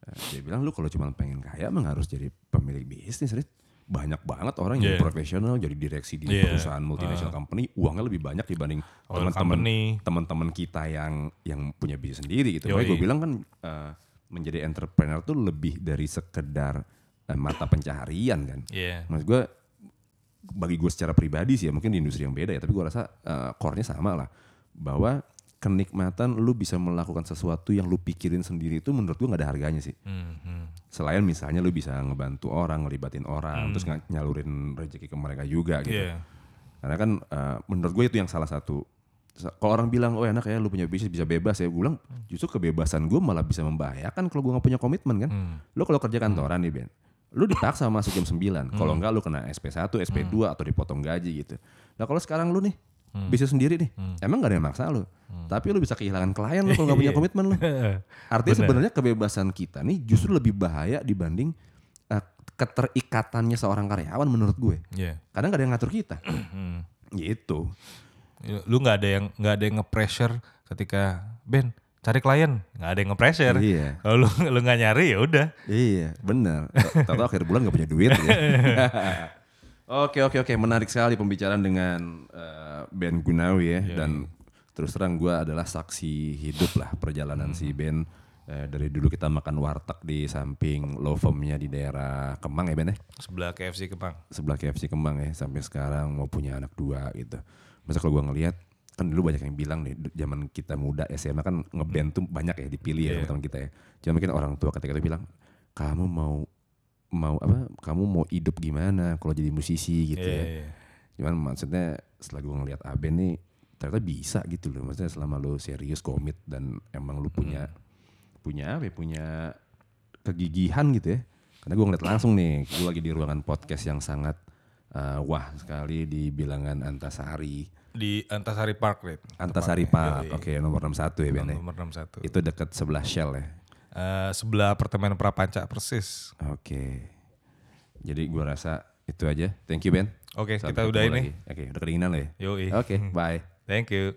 Eh, 0.00 0.14
dia 0.30 0.40
bilang 0.40 0.62
lu 0.62 0.70
kalau 0.70 0.86
cuma 0.86 1.10
pengen 1.10 1.40
kaya 1.40 1.68
emang 1.68 1.84
harus 1.84 2.06
jadi 2.06 2.30
pemilik 2.48 2.82
bisnis, 2.82 3.30
Rit. 3.30 3.50
Banyak 3.84 4.22
banget 4.22 4.54
orang 4.58 4.78
yang 4.78 4.94
Iya. 4.94 5.02
profesional 5.02 5.58
jadi 5.58 5.74
direksi 5.74 6.14
di 6.14 6.30
Iya. 6.30 6.46
perusahaan 6.46 6.78
multinational 6.78 7.34
company, 7.34 7.66
uangnya 7.74 8.06
lebih 8.06 8.22
banyak 8.22 8.46
dibanding 8.46 8.80
teman-teman 10.00 10.48
kita 10.50 10.86
yang 10.86 11.26
yang 11.42 11.74
punya 11.74 11.98
bisnis 11.98 12.22
sendiri 12.22 12.54
gitu. 12.54 12.70
Makanya 12.70 12.86
gue 12.86 12.98
bilang 12.98 13.18
kan 13.18 13.30
eh, 13.60 13.90
menjadi 14.30 14.62
entrepreneur 14.62 15.20
tuh 15.20 15.34
lebih 15.36 15.78
dari 15.78 16.06
sekedar 16.06 16.80
eh, 17.26 17.34
mata 17.34 17.66
pencaharian 17.66 18.40
kan. 18.42 18.60
Iya. 18.70 19.04
Maksud 19.06 19.26
gue 19.26 19.40
bagi 20.40 20.74
gue 20.74 20.88
secara 20.88 21.12
pribadi 21.12 21.54
sih 21.54 21.68
ya 21.68 21.72
mungkin 21.72 21.90
di 21.90 22.00
industri 22.00 22.24
yang 22.24 22.32
beda 22.32 22.50
ya 22.50 22.58
tapi 22.58 22.72
gue 22.72 22.80
rasa 22.82 23.04
uh, 23.04 23.52
core-nya 23.54 23.84
sama 23.84 24.16
lah 24.16 24.28
bahwa 24.72 25.20
kenikmatan 25.60 26.32
lu 26.34 26.56
bisa 26.56 26.80
melakukan 26.80 27.22
sesuatu 27.22 27.70
yang 27.70 27.84
lu 27.84 28.00
pikirin 28.00 28.40
sendiri 28.40 28.80
itu 28.80 28.88
menurut 28.90 29.14
gue 29.14 29.28
nggak 29.28 29.36
ada 29.36 29.50
harganya 29.52 29.78
sih 29.78 29.92
Hmm, 30.00 30.40
hmm. 30.40 30.64
selain 30.88 31.20
misalnya 31.20 31.60
lu 31.60 31.68
bisa 31.68 31.92
ngebantu 31.94 32.48
orang 32.48 32.82
ngelibatin 32.82 33.28
orang 33.28 33.68
terus 33.70 33.84
ng- 33.84 34.08
nyalurin 34.08 34.48
rezeki 34.74 35.06
ke 35.06 35.14
mereka 35.14 35.44
juga 35.44 35.84
gitu 35.84 36.00
Iya. 36.00 36.16
karena 36.80 36.96
kan 36.96 37.10
uh, 37.20 37.56
menurut 37.68 37.92
gue 37.92 38.04
itu 38.08 38.16
yang 38.16 38.26
salah 38.26 38.48
satu 38.48 38.80
Sa- 38.80 38.88
kalau 39.62 39.72
orang 39.78 39.88
bilang 39.88 40.18
oh 40.18 40.26
enak 40.26 40.44
ya 40.44 40.60
lu 40.60 40.68
punya 40.68 40.84
bisnis 40.84 41.08
bisa 41.08 41.24
bebas 41.24 41.56
ya. 41.60 41.70
Gue 41.70 41.86
bilang 41.86 41.96
justru 42.28 42.58
kebebasan 42.58 43.08
gue 43.08 43.20
malah 43.22 43.46
bisa 43.46 43.64
membahayakan 43.64 44.28
kalau 44.28 44.42
gue 44.44 44.52
nggak 44.56 44.66
punya 44.66 44.78
komitmen 44.80 45.16
kan? 45.26 45.30
Hmm. 45.30 45.56
lu 45.74 45.82
kalau 45.88 46.00
kerja 46.02 46.18
kantoran 46.20 46.60
nih 46.60 46.72
Ben 46.72 46.88
lu 47.30 47.46
dipaksa 47.46 47.86
masuk 47.86 48.10
jam 48.10 48.26
9 48.26 48.74
kalau 48.74 48.92
enggak 48.98 49.10
lu 49.14 49.22
kena 49.22 49.46
SP1 49.54 49.86
SP2 49.86 50.50
atau 50.50 50.66
dipotong 50.66 50.98
gaji 50.98 51.46
gitu. 51.46 51.54
Nah 51.94 52.04
kalau 52.10 52.18
sekarang 52.18 52.50
lu 52.50 52.58
nih 52.58 52.74
bisnis 53.30 53.50
sendiri 53.50 53.74
nih 53.78 53.90
emang 54.22 54.42
gak 54.42 54.50
ada 54.50 54.56
yang 54.58 54.66
maksa 54.66 54.90
lu. 54.90 55.06
Tapi 55.46 55.66
lu 55.70 55.78
bisa 55.78 55.94
kehilangan 55.94 56.34
klien 56.34 56.66
lu 56.66 56.74
kalau 56.74 56.90
nggak 56.90 57.00
punya 57.06 57.14
komitmen 57.18 57.44
lu. 57.54 57.56
Artinya 58.34 58.56
sebenarnya 58.58 58.90
kebebasan 58.90 59.54
kita 59.54 59.86
nih 59.86 60.02
justru 60.02 60.34
lebih 60.34 60.54
bahaya 60.58 61.06
dibanding 61.06 61.54
uh, 62.10 62.22
keterikatannya 62.58 63.54
seorang 63.54 63.86
karyawan 63.86 64.26
menurut 64.26 64.58
gue. 64.58 64.76
Iya. 64.98 65.22
kadang 65.30 65.54
gak 65.54 65.58
ada 65.58 65.62
yang 65.62 65.72
ngatur 65.78 65.90
kita. 65.94 66.18
Hmm. 66.50 66.82
gitu 67.14 67.70
Lu 68.64 68.80
nggak 68.80 68.96
ada 69.02 69.08
yang 69.08 69.24
nggak 69.36 69.54
ada 69.56 69.64
yang 69.64 69.76
nge-pressure 69.82 70.34
ketika 70.70 71.24
Ben 71.44 71.74
cari 72.00 72.20
klien 72.24 72.64
nggak 72.80 72.90
ada 72.90 72.98
yang 72.98 73.10
nge-pressure. 73.12 73.56
Iya. 73.60 73.88
Kalau 74.00 74.16
lu 74.24 74.28
lu 74.48 74.58
nggak 74.64 74.78
nyari 74.80 75.06
ya 75.12 75.18
udah. 75.20 75.46
Iya, 75.68 76.08
benar. 76.24 76.72
Tahu 77.04 77.20
akhir 77.20 77.44
bulan 77.44 77.68
gak 77.68 77.74
punya 77.76 77.88
duit. 77.88 78.10
ya. 78.16 78.36
oke, 80.08 80.18
oke, 80.24 80.36
oke. 80.40 80.52
Menarik 80.56 80.88
sekali 80.88 81.20
pembicaraan 81.20 81.60
dengan 81.60 82.24
eh, 82.32 82.82
Ben 82.88 83.20
Gunawi 83.20 83.66
ya. 83.76 83.80
Dan 84.04 84.24
terus 84.72 84.96
terang 84.96 85.20
gue 85.20 85.28
adalah 85.28 85.68
saksi 85.68 86.40
hidup 86.40 86.80
lah 86.80 86.90
perjalanan 86.96 87.52
si 87.52 87.68
Ben. 87.76 88.08
Eh, 88.50 88.66
dari 88.66 88.90
dulu 88.90 89.06
kita 89.06 89.30
makan 89.30 89.62
warteg 89.62 90.00
di 90.02 90.26
samping 90.26 90.98
law 90.98 91.14
firm-nya 91.14 91.54
di 91.54 91.70
daerah 91.70 92.34
Kemang 92.40 92.72
ya 92.72 92.74
Ben 92.74 92.90
ya. 92.90 92.96
Sebelah 93.20 93.52
KFC 93.52 93.92
Kemang. 93.92 94.16
Sebelah 94.32 94.56
KFC 94.56 94.88
Kemang 94.88 95.20
ya. 95.20 95.30
Sampai 95.36 95.60
sekarang 95.60 96.16
mau 96.16 96.26
punya 96.26 96.56
anak 96.56 96.72
dua 96.74 97.12
gitu. 97.12 97.36
Masa 97.84 97.98
kalau 97.98 98.16
gue 98.16 98.24
ngelihat 98.28 98.54
kan 98.94 99.08
dulu 99.08 99.32
banyak 99.32 99.40
yang 99.40 99.56
bilang 99.56 99.80
nih 99.80 99.96
zaman 100.12 100.52
kita 100.52 100.76
muda 100.76 101.08
SMA 101.16 101.40
kan 101.40 101.64
ngeband 101.72 102.08
tuh 102.12 102.24
banyak 102.26 102.52
ya 102.54 102.68
dipilih 102.68 103.02
ya 103.02 103.06
Iya. 103.06 103.14
teman-teman 103.24 103.42
kita 103.42 103.56
ya. 103.64 103.68
Cuma 104.00 104.10
mungkin 104.16 104.30
orang 104.30 104.52
tua 104.60 104.70
ketika 104.70 104.92
itu 104.92 105.02
bilang 105.02 105.22
kamu 105.72 106.04
mau 106.04 106.44
mau 107.10 107.36
apa? 107.40 107.66
Kamu 107.80 108.02
mau 108.04 108.24
hidup 108.28 108.60
gimana 108.60 109.16
kalau 109.16 109.32
jadi 109.32 109.48
musisi 109.48 110.12
gitu 110.12 110.22
Iya, 110.22 110.36
ya. 110.36 110.44
iya. 110.46 110.66
Cuman 111.16 111.34
maksudnya 111.52 111.84
setelah 112.16 112.40
gue 112.40 112.54
ngeliat 112.54 112.80
Aben 112.84 113.14
nih 113.16 113.34
ternyata 113.80 114.00
bisa 114.00 114.40
gitu 114.44 114.68
loh. 114.68 114.84
Maksudnya 114.84 115.08
selama 115.08 115.40
lu 115.40 115.56
serius 115.56 116.04
komit 116.04 116.36
dan 116.44 116.76
emang 116.92 117.18
lu 117.18 117.32
punya 117.32 117.72
punya 118.40 118.76
apa 118.76 118.84
ya? 118.84 118.92
Punya 118.92 119.24
kegigihan 120.20 120.92
gitu 120.92 121.16
ya. 121.16 121.20
Karena 121.60 121.74
gue 121.76 121.86
ngeliat 121.88 122.04
langsung 122.04 122.32
nih, 122.36 122.64
gue 122.64 122.84
lagi 122.84 123.00
di 123.00 123.12
ruangan 123.12 123.40
podcast 123.44 123.84
yang 123.84 124.00
sangat 124.00 124.36
uh, 124.94 125.20
wah 125.24 125.52
sekali 125.56 126.06
di 126.06 126.30
bilangan 126.30 126.82
Antasari. 126.86 127.66
Di 127.90 128.22
Antasari 128.30 128.78
Park, 128.78 128.98
Rit. 129.02 129.20
Antasari 129.36 129.84
Park, 129.90 130.30
oke 130.30 130.50
nomor 130.62 130.78
61 130.86 131.26
ya 131.26 131.32
Ben 131.34 131.46
ya. 131.50 131.56
Nomor 131.58 131.74
61. 131.74 132.22
Itu 132.22 132.38
dekat 132.38 132.70
sebelah 132.70 133.02
Shell 133.02 133.34
ya. 133.34 133.44
Eh, 133.90 134.30
sebelah 134.30 134.70
apartemen 134.70 135.18
Prapanca 135.18 135.66
persis. 135.66 136.30
Oke. 136.46 137.10
Jadi 138.00 138.22
gue 138.30 138.42
rasa 138.46 138.86
itu 139.10 139.26
aja. 139.26 139.50
Thank 139.66 139.90
you 139.90 139.92
Ben. 139.92 140.06
Oke, 140.38 140.62
Sampai 140.62 140.78
kita 140.78 140.82
udah 140.86 141.02
ketemu 141.02 141.18
ini. 141.18 141.30
Oke, 141.50 141.62
udah 141.74 141.80
kedinginan 141.82 142.08
lo 142.14 142.18
ya. 142.22 142.28
Yoi. 142.38 142.66
Oke, 142.70 142.94
bye. 143.10 143.42
Thank 143.66 143.90
you. 143.90 144.14